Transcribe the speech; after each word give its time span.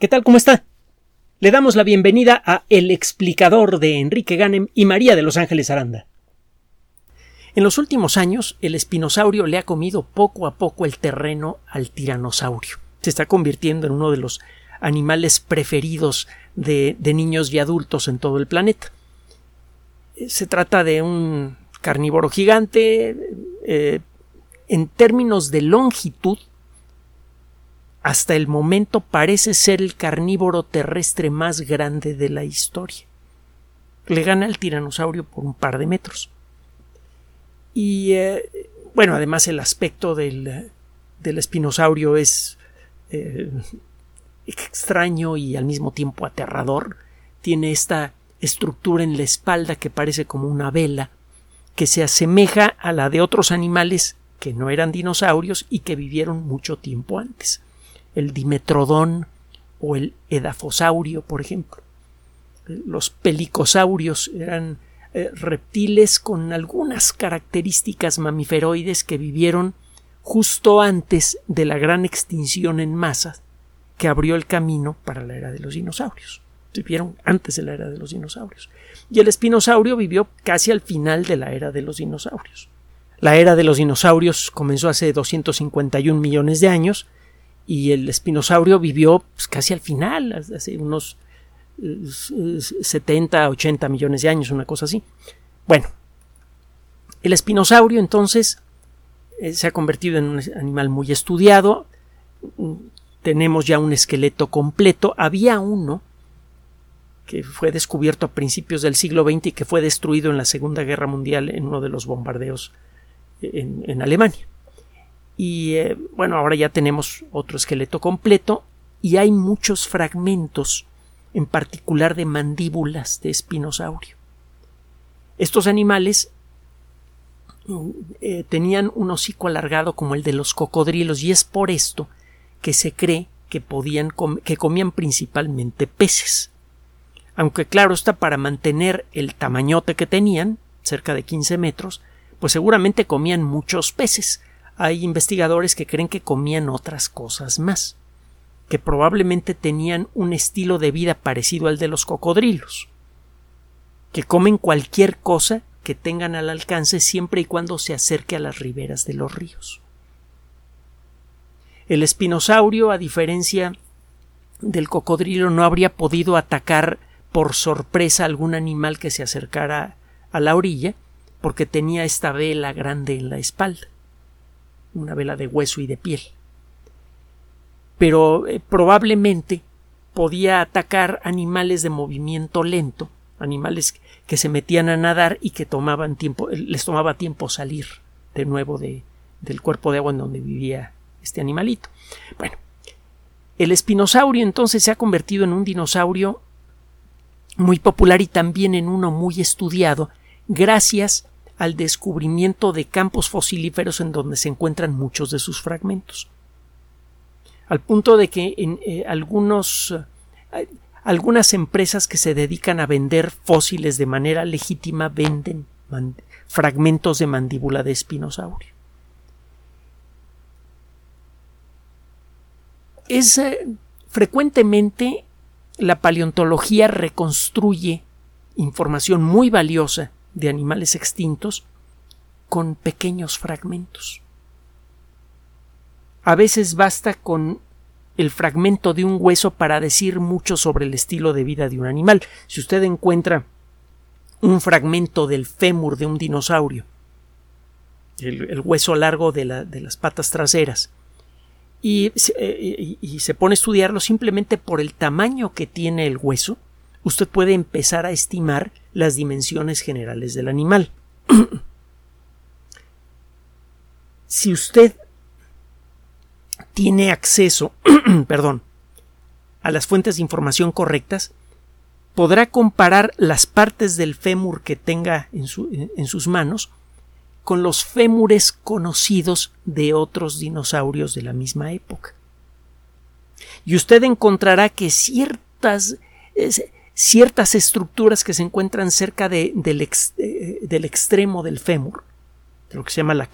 ¿Qué 0.00 0.08
tal? 0.08 0.24
¿Cómo 0.24 0.36
está? 0.36 0.64
Le 1.38 1.52
damos 1.52 1.76
la 1.76 1.84
bienvenida 1.84 2.42
a 2.44 2.64
El 2.68 2.90
explicador 2.90 3.78
de 3.78 4.00
Enrique 4.00 4.34
Ganem 4.34 4.66
y 4.74 4.86
María 4.86 5.14
de 5.14 5.22
Los 5.22 5.36
Ángeles 5.36 5.70
Aranda. 5.70 6.08
En 7.54 7.62
los 7.62 7.78
últimos 7.78 8.16
años, 8.16 8.58
el 8.60 8.74
espinosaurio 8.74 9.46
le 9.46 9.56
ha 9.56 9.62
comido 9.62 10.02
poco 10.02 10.48
a 10.48 10.56
poco 10.56 10.84
el 10.84 10.98
terreno 10.98 11.58
al 11.68 11.90
tiranosaurio. 11.90 12.78
Se 13.02 13.10
está 13.10 13.26
convirtiendo 13.26 13.86
en 13.86 13.92
uno 13.92 14.10
de 14.10 14.16
los 14.16 14.40
animales 14.80 15.38
preferidos 15.38 16.26
de, 16.56 16.96
niños 17.00 17.52
y 17.52 17.60
adultos 17.60 18.08
en 18.08 18.18
todo 18.18 18.38
el 18.38 18.48
planeta. 18.48 18.90
Se 20.26 20.48
trata 20.48 20.82
de 20.82 21.02
un 21.02 21.56
carnívoro 21.80 22.30
gigante. 22.30 23.16
Eh, 23.64 24.00
en 24.66 24.88
términos 24.88 25.52
de 25.52 25.62
longitud, 25.62 26.38
hasta 28.04 28.36
el 28.36 28.46
momento 28.46 29.00
parece 29.00 29.54
ser 29.54 29.80
el 29.80 29.96
carnívoro 29.96 30.62
terrestre 30.62 31.30
más 31.30 31.62
grande 31.62 32.14
de 32.14 32.28
la 32.28 32.44
historia. 32.44 33.06
Le 34.06 34.22
gana 34.22 34.44
al 34.44 34.58
tiranosaurio 34.58 35.24
por 35.24 35.42
un 35.42 35.54
par 35.54 35.78
de 35.78 35.86
metros. 35.86 36.28
Y 37.72 38.12
eh, 38.12 38.68
bueno, 38.94 39.14
además 39.14 39.48
el 39.48 39.58
aspecto 39.58 40.14
del, 40.14 40.70
del 41.20 41.38
espinosaurio 41.38 42.18
es 42.18 42.58
eh, 43.08 43.50
extraño 44.46 45.38
y 45.38 45.56
al 45.56 45.64
mismo 45.64 45.90
tiempo 45.90 46.26
aterrador. 46.26 46.98
Tiene 47.40 47.72
esta 47.72 48.12
estructura 48.38 49.02
en 49.02 49.16
la 49.16 49.22
espalda 49.22 49.76
que 49.76 49.88
parece 49.88 50.26
como 50.26 50.48
una 50.48 50.70
vela, 50.70 51.08
que 51.74 51.86
se 51.86 52.02
asemeja 52.02 52.66
a 52.66 52.92
la 52.92 53.08
de 53.08 53.22
otros 53.22 53.50
animales 53.50 54.16
que 54.40 54.52
no 54.52 54.68
eran 54.68 54.92
dinosaurios 54.92 55.64
y 55.70 55.78
que 55.78 55.96
vivieron 55.96 56.46
mucho 56.46 56.76
tiempo 56.76 57.18
antes 57.18 57.63
el 58.14 58.32
dimetrodón 58.32 59.26
o 59.80 59.96
el 59.96 60.14
edafosaurio, 60.30 61.22
por 61.22 61.40
ejemplo. 61.40 61.82
Los 62.66 63.10
pelicosaurios 63.10 64.30
eran 64.34 64.78
eh, 65.12 65.30
reptiles 65.32 66.18
con 66.18 66.52
algunas 66.52 67.12
características 67.12 68.18
mamiferoides 68.18 69.04
que 69.04 69.18
vivieron 69.18 69.74
justo 70.22 70.80
antes 70.80 71.38
de 71.46 71.66
la 71.66 71.76
gran 71.78 72.04
extinción 72.04 72.80
en 72.80 72.94
masa 72.94 73.36
que 73.98 74.08
abrió 74.08 74.34
el 74.34 74.46
camino 74.46 74.96
para 75.04 75.22
la 75.22 75.36
era 75.36 75.52
de 75.52 75.60
los 75.60 75.74
dinosaurios. 75.74 76.40
Vivieron 76.74 77.16
antes 77.24 77.54
de 77.56 77.62
la 77.62 77.74
era 77.74 77.88
de 77.88 77.98
los 77.98 78.10
dinosaurios. 78.10 78.68
Y 79.10 79.20
el 79.20 79.28
espinosaurio 79.28 79.96
vivió 79.96 80.26
casi 80.42 80.72
al 80.72 80.80
final 80.80 81.24
de 81.24 81.36
la 81.36 81.52
era 81.52 81.70
de 81.70 81.82
los 81.82 81.98
dinosaurios. 81.98 82.68
La 83.20 83.36
era 83.36 83.54
de 83.54 83.62
los 83.62 83.76
dinosaurios 83.76 84.50
comenzó 84.50 84.88
hace 84.88 85.12
251 85.12 86.20
millones 86.20 86.58
de 86.60 86.68
años 86.68 87.06
y 87.66 87.92
el 87.92 88.08
espinosaurio 88.08 88.78
vivió 88.78 89.24
pues, 89.34 89.48
casi 89.48 89.72
al 89.72 89.80
final, 89.80 90.32
hace 90.32 90.76
unos 90.76 91.16
70, 91.78 93.48
80 93.48 93.88
millones 93.88 94.22
de 94.22 94.28
años, 94.28 94.50
una 94.50 94.64
cosa 94.64 94.84
así. 94.84 95.02
Bueno, 95.66 95.88
el 97.22 97.32
espinosaurio 97.32 98.00
entonces 98.00 98.58
eh, 99.40 99.52
se 99.54 99.66
ha 99.66 99.72
convertido 99.72 100.18
en 100.18 100.24
un 100.24 100.42
animal 100.56 100.88
muy 100.88 101.10
estudiado. 101.10 101.86
Tenemos 103.22 103.66
ya 103.66 103.78
un 103.78 103.92
esqueleto 103.92 104.48
completo. 104.48 105.14
Había 105.16 105.58
uno 105.58 106.02
que 107.26 107.42
fue 107.42 107.72
descubierto 107.72 108.26
a 108.26 108.30
principios 108.32 108.82
del 108.82 108.94
siglo 108.94 109.24
XX 109.24 109.46
y 109.46 109.52
que 109.52 109.64
fue 109.64 109.80
destruido 109.80 110.30
en 110.30 110.36
la 110.36 110.44
Segunda 110.44 110.82
Guerra 110.82 111.06
Mundial 111.06 111.48
en 111.48 111.66
uno 111.66 111.80
de 111.80 111.88
los 111.88 112.04
bombardeos 112.04 112.72
en 113.40 114.02
Alemania. 114.02 114.46
Y 115.36 115.74
eh, 115.74 115.96
bueno, 116.16 116.36
ahora 116.36 116.54
ya 116.54 116.68
tenemos 116.68 117.24
otro 117.32 117.56
esqueleto 117.56 118.00
completo 118.00 118.64
y 119.02 119.16
hay 119.16 119.30
muchos 119.32 119.88
fragmentos, 119.88 120.86
en 121.34 121.46
particular 121.46 122.14
de 122.14 122.24
mandíbulas 122.24 123.20
de 123.20 123.30
espinosaurio. 123.30 124.16
Estos 125.36 125.66
animales 125.66 126.30
eh, 128.20 128.44
tenían 128.48 128.92
un 128.94 129.10
hocico 129.10 129.48
alargado 129.48 129.94
como 129.94 130.14
el 130.14 130.22
de 130.22 130.32
los 130.32 130.54
cocodrilos 130.54 131.22
y 131.22 131.32
es 131.32 131.44
por 131.44 131.70
esto 131.70 132.08
que 132.60 132.72
se 132.72 132.92
cree 132.92 133.26
que 133.48 133.60
podían 133.60 134.10
que 134.44 134.56
comían 134.56 134.92
principalmente 134.92 135.86
peces. 135.86 136.50
Aunque 137.36 137.66
claro 137.66 137.94
está 137.94 138.14
para 138.14 138.36
mantener 138.36 139.06
el 139.12 139.34
tamañote 139.34 139.96
que 139.96 140.06
tenían, 140.06 140.58
cerca 140.82 141.14
de 141.14 141.24
15 141.24 141.58
metros, 141.58 142.00
pues 142.38 142.52
seguramente 142.52 143.06
comían 143.06 143.42
muchos 143.42 143.92
peces, 143.92 144.40
hay 144.76 145.04
investigadores 145.04 145.74
que 145.74 145.86
creen 145.86 146.08
que 146.08 146.20
comían 146.20 146.68
otras 146.68 147.08
cosas 147.08 147.58
más, 147.58 147.96
que 148.68 148.78
probablemente 148.78 149.54
tenían 149.54 150.08
un 150.14 150.32
estilo 150.32 150.78
de 150.78 150.90
vida 150.90 151.14
parecido 151.14 151.68
al 151.68 151.78
de 151.78 151.88
los 151.88 152.06
cocodrilos, 152.06 152.88
que 154.12 154.24
comen 154.24 154.58
cualquier 154.58 155.18
cosa 155.18 155.62
que 155.82 155.94
tengan 155.94 156.34
al 156.34 156.48
alcance 156.48 156.98
siempre 156.98 157.42
y 157.42 157.44
cuando 157.44 157.78
se 157.78 157.94
acerque 157.94 158.36
a 158.36 158.40
las 158.40 158.58
riberas 158.58 159.04
de 159.04 159.14
los 159.14 159.34
ríos. 159.34 159.80
El 161.88 162.02
espinosaurio, 162.02 162.90
a 162.90 162.98
diferencia 162.98 163.74
del 164.60 164.88
cocodrilo, 164.88 165.50
no 165.50 165.62
habría 165.62 165.92
podido 165.92 166.36
atacar 166.36 166.98
por 167.32 167.54
sorpresa 167.54 168.24
algún 168.24 168.54
animal 168.54 168.98
que 168.98 169.10
se 169.10 169.22
acercara 169.22 169.96
a 170.32 170.40
la 170.40 170.56
orilla, 170.56 170.94
porque 171.42 171.66
tenía 171.66 172.04
esta 172.04 172.32
vela 172.32 172.72
grande 172.72 173.16
en 173.16 173.28
la 173.28 173.36
espalda 173.36 173.88
una 174.94 175.14
vela 175.14 175.36
de 175.36 175.46
hueso 175.46 175.80
y 175.80 175.86
de 175.86 175.96
piel. 175.96 176.20
Pero 177.98 178.46
eh, 178.46 178.60
probablemente 178.66 179.62
podía 180.12 180.60
atacar 180.60 181.20
animales 181.24 181.82
de 181.82 181.90
movimiento 181.90 182.62
lento, 182.62 183.08
animales 183.38 184.00
que 184.26 184.36
se 184.36 184.48
metían 184.48 184.88
a 184.88 184.96
nadar 184.96 185.38
y 185.40 185.50
que 185.50 185.66
tomaban 185.66 186.16
tiempo, 186.16 186.50
eh, 186.50 186.56
les 186.56 186.84
tomaba 186.84 187.14
tiempo 187.14 187.48
salir 187.48 187.86
de 188.34 188.44
nuevo 188.44 188.78
de, 188.78 189.02
del 189.40 189.60
cuerpo 189.60 189.92
de 189.92 189.98
agua 189.98 190.12
en 190.12 190.18
donde 190.18 190.40
vivía 190.40 190.92
este 191.22 191.40
animalito. 191.40 191.88
Bueno, 192.38 192.56
el 193.58 193.72
espinosaurio 193.72 194.42
entonces 194.42 194.82
se 194.82 194.90
ha 194.90 194.96
convertido 194.96 195.44
en 195.44 195.52
un 195.52 195.64
dinosaurio 195.64 196.40
muy 197.56 197.78
popular 197.78 198.20
y 198.20 198.26
también 198.26 198.74
en 198.74 198.88
uno 198.88 199.10
muy 199.10 199.40
estudiado 199.40 200.10
gracias 200.48 201.26
al 201.58 201.76
descubrimiento 201.76 202.72
de 202.72 202.84
campos 202.86 203.28
fosilíferos 203.28 204.00
en 204.00 204.12
donde 204.12 204.36
se 204.36 204.48
encuentran 204.48 204.92
muchos 204.92 205.30
de 205.30 205.38
sus 205.38 205.62
fragmentos. 205.62 206.28
Al 207.68 207.80
punto 207.80 208.16
de 208.16 208.28
que 208.28 208.54
en 208.58 208.78
eh, 208.84 209.04
algunos 209.06 209.94
eh, 210.52 210.68
algunas 211.04 211.52
empresas 211.52 212.08
que 212.08 212.16
se 212.16 212.34
dedican 212.34 212.80
a 212.80 212.86
vender 212.86 213.30
fósiles 213.30 213.98
de 213.98 214.06
manera 214.06 214.44
legítima 214.44 215.10
venden 215.10 215.66
fragmentos 216.48 217.18
de 217.18 217.26
mandíbula 217.26 217.82
de 217.82 217.92
espinosaurio. 217.92 218.70
Es 223.06 223.36
eh, 223.36 223.66
frecuentemente 224.08 225.24
la 225.76 226.00
paleontología 226.00 226.88
reconstruye 226.88 228.02
información 228.56 229.22
muy 229.22 229.50
valiosa 229.50 230.10
de 230.34 230.48
animales 230.48 230.94
extintos 230.94 231.64
con 232.48 232.74
pequeños 232.74 233.38
fragmentos. 233.38 234.20
A 236.22 236.34
veces 236.34 236.74
basta 236.74 237.14
con 237.14 237.60
el 238.16 238.30
fragmento 238.30 238.94
de 238.94 239.04
un 239.04 239.16
hueso 239.20 239.50
para 239.50 239.80
decir 239.80 240.20
mucho 240.20 240.56
sobre 240.56 240.86
el 240.86 240.94
estilo 240.94 241.32
de 241.32 241.44
vida 241.44 241.68
de 241.68 241.78
un 241.78 241.86
animal. 241.86 242.22
Si 242.46 242.60
usted 242.60 242.82
encuentra 242.82 243.44
un 244.40 244.60
fragmento 244.60 245.26
del 245.26 245.46
fémur 245.46 245.96
de 245.96 246.06
un 246.06 246.18
dinosaurio, 246.18 246.84
el, 248.20 248.60
hueso 248.60 248.94
largo 248.94 249.32
de, 249.32 249.44
las 249.44 249.96
patas 249.96 250.30
traseras, 250.30 250.90
y, 251.82 252.12
eh, 252.38 252.96
y, 253.00 253.18
se 253.20 253.34
pone 253.34 253.52
a 253.52 253.54
estudiarlo 253.54 254.00
simplemente 254.00 254.56
por 254.56 254.80
el 254.80 254.94
tamaño 254.94 255.52
que 255.52 255.66
tiene 255.66 256.06
el 256.06 256.16
hueso, 256.16 256.56
usted 257.04 257.28
puede 257.28 257.52
empezar 257.52 258.06
a 258.06 258.10
estimar 258.10 258.72
las 258.92 259.14
dimensiones 259.14 259.80
generales 259.80 260.34
del 260.34 260.48
animal. 260.48 260.90
si 264.26 264.52
usted 264.52 264.96
tiene 266.72 267.12
acceso, 267.12 267.72
perdón, 268.26 268.62
a 269.62 269.70
las 269.70 269.86
fuentes 269.86 270.16
de 270.16 270.22
información 270.22 270.72
correctas, 270.72 271.32
podrá 272.14 272.46
comparar 272.46 273.12
las 273.16 273.46
partes 273.46 273.96
del 273.96 274.14
fémur 274.14 274.62
que 274.62 274.76
tenga 274.76 275.28
en, 275.32 275.46
en, 275.96 276.06
sus 276.06 276.26
manos 276.26 276.70
con 277.42 277.62
los 277.62 277.84
fémures 277.84 278.52
conocidos 278.52 279.52
de 279.64 279.94
otros 279.94 280.38
dinosaurios 280.38 281.14
de 281.14 281.22
la 281.22 281.32
misma 281.32 281.72
época. 281.72 282.14
Y 283.64 283.76
usted 283.76 284.02
encontrará 284.04 284.68
que 284.68 284.90
ciertas, 284.90 285.96
ciertas 286.94 287.56
estructuras 287.56 288.22
que 288.24 288.34
se 288.34 288.42
encuentran 288.42 288.90
cerca 288.90 289.28
de, 289.28 289.52
del, 289.54 289.82
eh, 289.82 290.58
del, 290.62 290.84
extremo 290.84 291.42
del 291.42 291.58
fémur, 291.58 292.04
de 292.70 292.76
lo 292.76 292.84
que 292.84 292.92
se 292.92 292.98
llama 292.98 293.14
la 293.14 293.28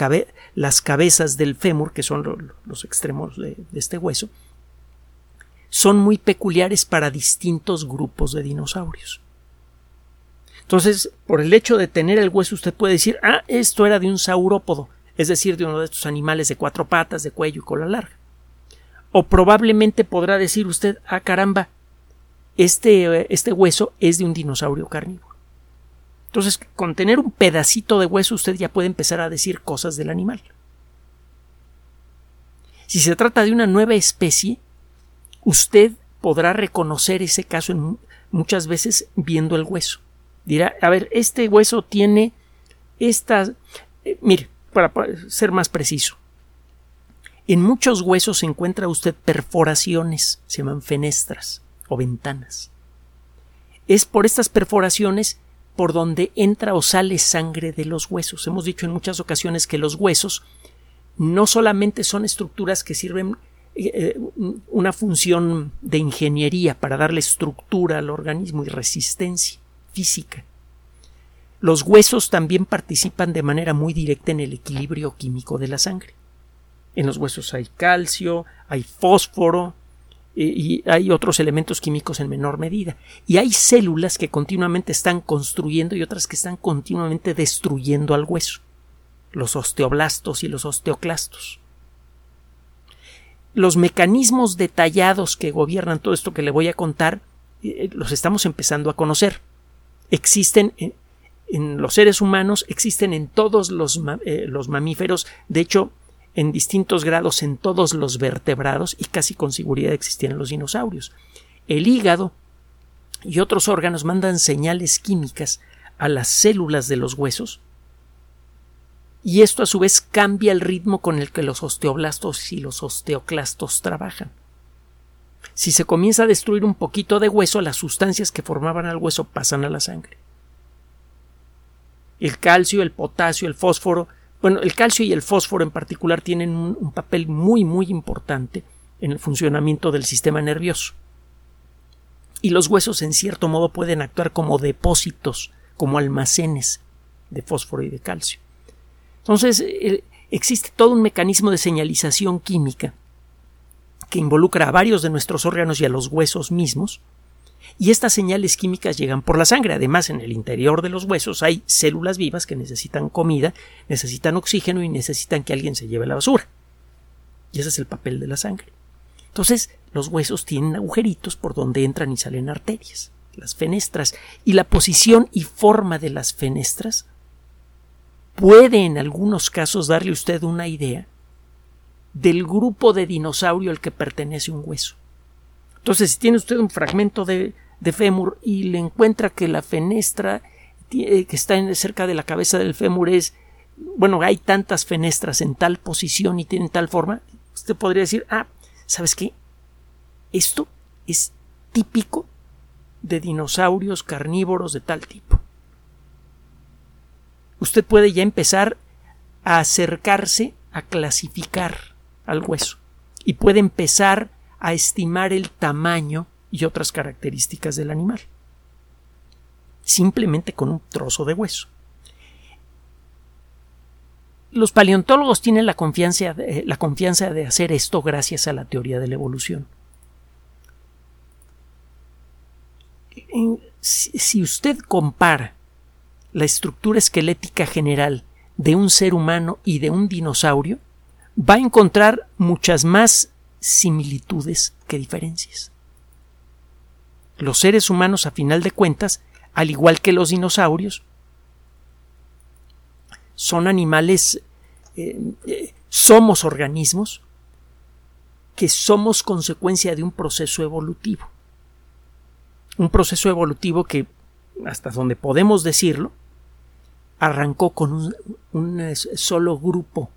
las 0.54 0.80
cabezas 0.80 1.36
del 1.36 1.54
fémur, 1.54 1.92
que 1.92 2.02
son 2.02 2.52
los 2.64 2.84
extremos 2.84 3.36
de, 3.36 3.56
este 3.74 3.98
hueso, 3.98 4.28
son 5.68 5.98
muy 5.98 6.18
peculiares 6.18 6.84
para 6.84 7.10
distintos 7.10 7.86
grupos 7.86 8.32
de 8.32 8.42
dinosaurios. 8.42 9.20
Entonces, 10.62 11.10
por 11.26 11.40
el 11.40 11.52
hecho 11.52 11.76
de 11.76 11.86
tener 11.86 12.18
el 12.18 12.28
hueso, 12.28 12.54
usted 12.54 12.72
puede 12.72 12.94
decir, 12.94 13.18
ah, 13.22 13.42
esto 13.46 13.86
era 13.86 13.98
de 13.98 14.08
un 14.08 14.18
saurópodo, 14.18 14.88
es 15.16 15.28
decir, 15.28 15.56
de 15.56 15.64
uno 15.64 15.78
de 15.78 15.84
estos 15.84 16.06
animales 16.06 16.48
de 16.48 16.56
cuatro 16.56 16.86
patas, 16.86 17.22
de 17.22 17.30
cuello 17.30 17.60
y 17.60 17.64
cola 17.64 17.86
larga. 17.86 18.16
O 19.12 19.24
probablemente 19.24 20.04
podrá 20.04 20.38
decir 20.38 20.66
usted, 20.66 20.98
ah, 21.06 21.20
caramba, 21.20 21.68
este, 22.56 23.32
este 23.32 23.52
hueso 23.52 23.92
es 24.00 24.18
de 24.18 24.24
un 24.24 24.34
dinosaurio 24.34 24.86
carnívoro. 24.88 25.34
Entonces, 26.26 26.60
con 26.76 26.94
tener 26.94 27.18
un 27.18 27.30
pedacito 27.30 27.98
de 27.98 28.06
hueso, 28.06 28.34
usted 28.34 28.54
ya 28.54 28.72
puede 28.72 28.86
empezar 28.86 29.20
a 29.20 29.30
decir 29.30 29.62
cosas 29.62 29.96
del 29.96 30.10
animal. 30.10 30.42
Si 32.86 33.00
se 33.00 33.16
trata 33.16 33.44
de 33.44 33.52
una 33.52 33.66
nueva 33.66 33.94
especie, 33.94 34.58
usted 35.42 35.92
podrá 36.20 36.52
reconocer 36.52 37.22
ese 37.22 37.44
caso 37.44 37.98
muchas 38.30 38.66
veces 38.66 39.08
viendo 39.16 39.56
el 39.56 39.64
hueso. 39.64 40.00
Dirá, 40.44 40.74
a 40.80 40.88
ver, 40.88 41.08
este 41.12 41.48
hueso 41.48 41.82
tiene 41.82 42.32
estas... 42.98 43.52
Eh, 44.04 44.18
mire, 44.20 44.48
para 44.72 44.92
ser 45.28 45.50
más 45.50 45.68
preciso, 45.68 46.16
en 47.48 47.62
muchos 47.62 48.02
huesos 48.02 48.38
se 48.38 48.46
encuentra 48.46 48.86
usted 48.86 49.14
perforaciones, 49.14 50.40
se 50.46 50.58
llaman 50.58 50.82
fenestras 50.82 51.62
o 51.90 51.96
ventanas. 51.98 52.70
Es 53.86 54.06
por 54.06 54.24
estas 54.24 54.48
perforaciones 54.48 55.38
por 55.76 55.92
donde 55.92 56.32
entra 56.36 56.74
o 56.74 56.82
sale 56.82 57.18
sangre 57.18 57.72
de 57.72 57.84
los 57.84 58.10
huesos. 58.10 58.46
Hemos 58.46 58.64
dicho 58.64 58.86
en 58.86 58.92
muchas 58.92 59.20
ocasiones 59.20 59.66
que 59.66 59.78
los 59.78 59.96
huesos 59.96 60.42
no 61.18 61.46
solamente 61.46 62.04
son 62.04 62.24
estructuras 62.24 62.84
que 62.84 62.94
sirven 62.94 63.36
eh, 63.74 63.90
eh, 63.94 64.20
una 64.68 64.92
función 64.92 65.72
de 65.80 65.98
ingeniería 65.98 66.78
para 66.78 66.96
darle 66.96 67.20
estructura 67.20 67.98
al 67.98 68.10
organismo 68.10 68.64
y 68.64 68.68
resistencia 68.68 69.60
física. 69.92 70.44
Los 71.60 71.82
huesos 71.82 72.30
también 72.30 72.64
participan 72.64 73.32
de 73.32 73.42
manera 73.42 73.74
muy 73.74 73.92
directa 73.92 74.32
en 74.32 74.40
el 74.40 74.52
equilibrio 74.52 75.16
químico 75.16 75.58
de 75.58 75.68
la 75.68 75.78
sangre. 75.78 76.14
En 76.94 77.06
los 77.06 77.16
huesos 77.16 77.54
hay 77.54 77.66
calcio, 77.76 78.46
hay 78.68 78.82
fósforo, 78.82 79.74
y 80.34 80.82
hay 80.88 81.10
otros 81.10 81.40
elementos 81.40 81.80
químicos 81.80 82.20
en 82.20 82.28
menor 82.28 82.58
medida. 82.58 82.96
Y 83.26 83.38
hay 83.38 83.52
células 83.52 84.16
que 84.16 84.28
continuamente 84.28 84.92
están 84.92 85.20
construyendo 85.20 85.96
y 85.96 86.02
otras 86.02 86.26
que 86.26 86.36
están 86.36 86.56
continuamente 86.56 87.34
destruyendo 87.34 88.14
al 88.14 88.24
hueso. 88.24 88.60
Los 89.32 89.56
osteoblastos 89.56 90.44
y 90.44 90.48
los 90.48 90.64
osteoclastos. 90.64 91.60
Los 93.54 93.76
mecanismos 93.76 94.56
detallados 94.56 95.36
que 95.36 95.50
gobiernan 95.50 95.98
todo 95.98 96.14
esto 96.14 96.32
que 96.32 96.42
le 96.42 96.52
voy 96.52 96.68
a 96.68 96.74
contar 96.74 97.20
eh, 97.62 97.90
los 97.92 98.12
estamos 98.12 98.46
empezando 98.46 98.90
a 98.90 98.96
conocer. 98.96 99.40
Existen 100.10 100.72
en, 100.78 100.94
los 101.78 101.94
seres 101.94 102.20
humanos, 102.20 102.64
existen 102.68 103.12
en 103.12 103.26
todos 103.26 103.70
los, 103.70 104.00
eh, 104.24 104.44
los 104.46 104.68
mamíferos. 104.68 105.26
De 105.48 105.60
hecho, 105.60 105.90
en 106.34 106.52
distintos 106.52 107.04
grados 107.04 107.42
en 107.42 107.56
todos 107.56 107.94
los 107.94 108.18
vertebrados 108.18 108.96
y 108.98 109.04
casi 109.06 109.34
con 109.34 109.52
seguridad 109.52 109.92
existían 109.92 110.38
los 110.38 110.50
dinosaurios. 110.50 111.12
El 111.66 111.86
hígado 111.86 112.32
y 113.22 113.40
otros 113.40 113.68
órganos 113.68 114.04
mandan 114.04 114.38
señales 114.38 114.98
químicas 114.98 115.60
a 115.98 116.08
las 116.08 116.28
células 116.28 116.88
de 116.88 116.96
los 116.96 117.14
huesos 117.14 117.60
y 119.22 119.42
esto 119.42 119.62
a 119.62 119.66
su 119.66 119.78
vez 119.78 120.00
cambia 120.00 120.52
el 120.52 120.60
ritmo 120.60 120.98
con 120.98 121.18
el 121.18 121.30
que 121.30 121.42
los 121.42 121.62
osteoblastos 121.62 122.52
y 122.52 122.58
los 122.58 122.82
osteoclastos 122.82 123.82
trabajan. 123.82 124.30
Si 125.54 125.72
se 125.72 125.84
comienza 125.84 126.22
a 126.22 126.26
destruir 126.26 126.64
un 126.64 126.74
poquito 126.74 127.18
de 127.18 127.28
hueso, 127.28 127.60
las 127.60 127.76
sustancias 127.76 128.32
que 128.32 128.42
formaban 128.42 128.86
al 128.86 128.96
hueso 128.96 129.24
pasan 129.24 129.64
a 129.64 129.70
la 129.70 129.80
sangre. 129.80 130.16
El 132.18 132.38
calcio, 132.38 132.82
el 132.82 132.92
potasio, 132.92 133.46
el 133.48 133.54
fósforo 133.54 134.08
bueno, 134.42 134.60
el 134.60 134.74
calcio 134.74 135.04
y 135.04 135.12
el 135.12 135.22
fósforo 135.22 135.64
en 135.64 135.70
particular 135.70 136.22
tienen 136.22 136.50
un, 136.50 136.92
papel 136.92 137.28
muy 137.28 137.64
muy 137.64 137.86
importante 137.86 138.64
en 139.00 139.12
el 139.12 139.18
funcionamiento 139.18 139.90
del 139.90 140.04
sistema 140.04 140.40
nervioso. 140.40 140.94
Y 142.42 142.50
los 142.50 142.68
huesos 142.68 143.02
en 143.02 143.12
cierto 143.12 143.48
modo 143.48 143.68
pueden 143.68 144.00
actuar 144.00 144.32
como 144.32 144.58
depósitos, 144.58 145.52
como 145.76 145.98
almacenes 145.98 146.80
de 147.28 147.42
fósforo 147.42 147.82
y 147.82 147.90
de 147.90 147.98
calcio. 147.98 148.40
Entonces, 149.18 149.62
existe 150.30 150.70
todo 150.74 150.90
un 150.90 151.02
mecanismo 151.02 151.50
de 151.50 151.58
señalización 151.58 152.40
química 152.40 152.94
que 154.08 154.18
involucra 154.18 154.68
a 154.68 154.72
varios 154.72 155.02
de 155.02 155.10
nuestros 155.10 155.44
órganos 155.46 155.80
y 155.80 155.84
a 155.84 155.90
los 155.90 156.08
huesos 156.08 156.50
mismos, 156.50 157.00
y 157.78 157.90
estas 157.90 158.12
señales 158.12 158.56
químicas 158.56 158.96
llegan 158.96 159.22
por 159.22 159.38
la 159.38 159.44
sangre. 159.44 159.74
Además, 159.74 160.10
en 160.10 160.20
el 160.20 160.32
interior 160.32 160.82
de 160.82 160.88
los 160.88 161.04
huesos 161.04 161.42
hay 161.42 161.62
células 161.66 162.18
vivas 162.18 162.46
que 162.46 162.56
necesitan 162.56 163.08
comida, 163.08 163.54
necesitan 163.88 164.36
oxígeno 164.36 164.82
y 164.82 164.88
necesitan 164.88 165.44
que 165.44 165.52
alguien 165.52 165.74
se 165.74 165.88
lleve 165.88 166.06
la 166.06 166.14
basura. 166.14 166.48
Y 167.52 167.60
ese 167.60 167.68
es 167.70 167.78
el 167.78 167.86
papel 167.86 168.20
de 168.20 168.26
la 168.26 168.36
sangre. 168.36 168.66
Entonces, 169.28 169.70
los 169.92 170.08
huesos 170.08 170.44
tienen 170.44 170.76
agujeritos 170.76 171.36
por 171.36 171.54
donde 171.54 171.84
entran 171.84 172.12
y 172.12 172.16
salen 172.16 172.48
arterias, 172.48 173.12
las 173.34 173.54
fenestras, 173.54 174.14
y 174.44 174.54
la 174.54 174.64
posición 174.64 175.28
y 175.32 175.42
forma 175.42 175.98
de 175.98 176.10
las 176.10 176.34
fenestras 176.34 177.06
puede 178.34 178.84
en 178.84 178.98
algunos 178.98 179.50
casos 179.50 179.86
darle 179.86 180.12
usted 180.12 180.42
una 180.42 180.66
idea 180.66 181.06
del 182.12 182.44
grupo 182.44 182.92
de 182.92 183.06
dinosaurio 183.06 183.70
al 183.70 183.80
que 183.80 183.90
pertenece 183.90 184.50
un 184.50 184.62
hueso. 184.64 184.96
Entonces, 185.80 186.12
si 186.12 186.18
tiene 186.18 186.36
usted 186.36 186.58
un 186.58 186.70
fragmento 186.70 187.24
de, 187.24 187.54
fémur 187.92 188.38
y 188.42 188.64
le 188.64 188.78
encuentra 188.78 189.30
que 189.30 189.48
la 189.48 189.62
fenestra 189.62 190.42
que 190.90 191.26
está 191.30 191.56
cerca 191.74 192.06
de 192.06 192.14
la 192.14 192.24
cabeza 192.24 192.58
del 192.58 192.74
fémur 192.74 193.08
es, 193.08 193.34
bueno, 193.96 194.20
hay 194.22 194.36
tantas 194.36 194.84
fenestras 194.84 195.40
en 195.40 195.54
tal 195.54 195.78
posición 195.78 196.38
y 196.38 196.44
tienen 196.44 196.68
tal 196.68 196.88
forma, 196.88 197.22
usted 197.54 197.74
podría 197.76 198.02
decir, 198.02 198.26
ah, 198.28 198.46
¿sabes 198.86 199.14
qué? 199.14 199.32
Esto 200.32 200.68
es 201.06 201.32
típico 201.72 202.26
de 203.02 203.20
dinosaurios 203.20 204.02
carnívoros 204.02 204.72
de 204.72 204.80
tal 204.80 205.06
tipo. 205.06 205.40
Usted 207.60 207.84
puede 207.84 208.12
ya 208.12 208.22
empezar 208.22 208.76
a 209.44 209.58
acercarse 209.58 210.54
a 210.72 210.82
clasificar 210.82 211.76
al 212.26 212.42
hueso 212.44 212.78
y 213.24 213.34
puede 213.34 213.60
empezar 213.60 214.30
a 214.60 214.72
estimar 214.74 215.32
el 215.32 215.50
tamaño 215.50 216.26
y 216.50 216.64
otras 216.64 216.92
características 216.92 217.76
del 217.76 217.90
animal. 217.90 218.20
Simplemente 219.82 220.52
con 220.52 220.68
un 220.68 220.80
trozo 220.90 221.24
de 221.24 221.34
hueso. 221.34 221.68
Los 224.52 224.72
paleontólogos 224.72 225.40
tienen 225.40 225.64
la 225.64 225.74
confianza, 225.74 226.34
de, 226.34 226.64
la 226.66 226.76
confianza 226.76 227.30
de 227.30 227.46
hacer 227.46 227.72
esto 227.72 228.02
gracias 228.02 228.48
a 228.48 228.52
la 228.52 228.64
teoría 228.64 228.98
de 228.98 229.08
la 229.08 229.14
evolución. 229.14 229.66
Si 233.80 234.42
usted 234.42 234.78
compara 234.78 235.54
la 236.32 236.44
estructura 236.44 236.98
esquelética 236.98 237.64
general 237.64 238.24
de 238.56 238.74
un 238.76 238.90
ser 238.90 239.14
humano 239.14 239.58
y 239.64 239.78
de 239.78 239.90
un 239.90 240.08
dinosaurio, 240.08 240.78
va 241.38 241.54
a 241.54 241.58
encontrar 241.58 242.26
muchas 242.36 242.84
más 242.84 243.29
similitudes 243.60 244.74
que 244.86 244.98
diferencias. 244.98 245.70
Los 247.38 247.58
seres 247.58 247.90
humanos, 247.90 248.26
a 248.26 248.30
final 248.30 248.62
de 248.62 248.70
cuentas, 248.70 249.22
al 249.54 249.70
igual 249.70 250.00
que 250.00 250.12
los 250.12 250.30
dinosaurios, 250.30 251.02
son 253.34 253.66
animales, 253.66 254.42
eh, 254.96 255.18
eh, 255.46 255.74
somos 255.88 256.44
organismos 256.44 257.22
que 258.56 258.68
somos 258.68 259.22
consecuencia 259.22 259.96
de 259.96 260.02
un 260.02 260.12
proceso 260.12 260.62
evolutivo. 260.62 261.26
Un 262.76 262.90
proceso 262.90 263.30
evolutivo 263.30 263.84
que, 263.84 264.06
hasta 264.66 264.90
donde 264.90 265.16
podemos 265.16 265.62
decirlo, 265.62 266.12
arrancó 267.18 267.70
con 267.70 268.12
un, 268.52 268.80
eh, 268.80 268.94
solo 268.94 269.58
grupo 269.58 270.10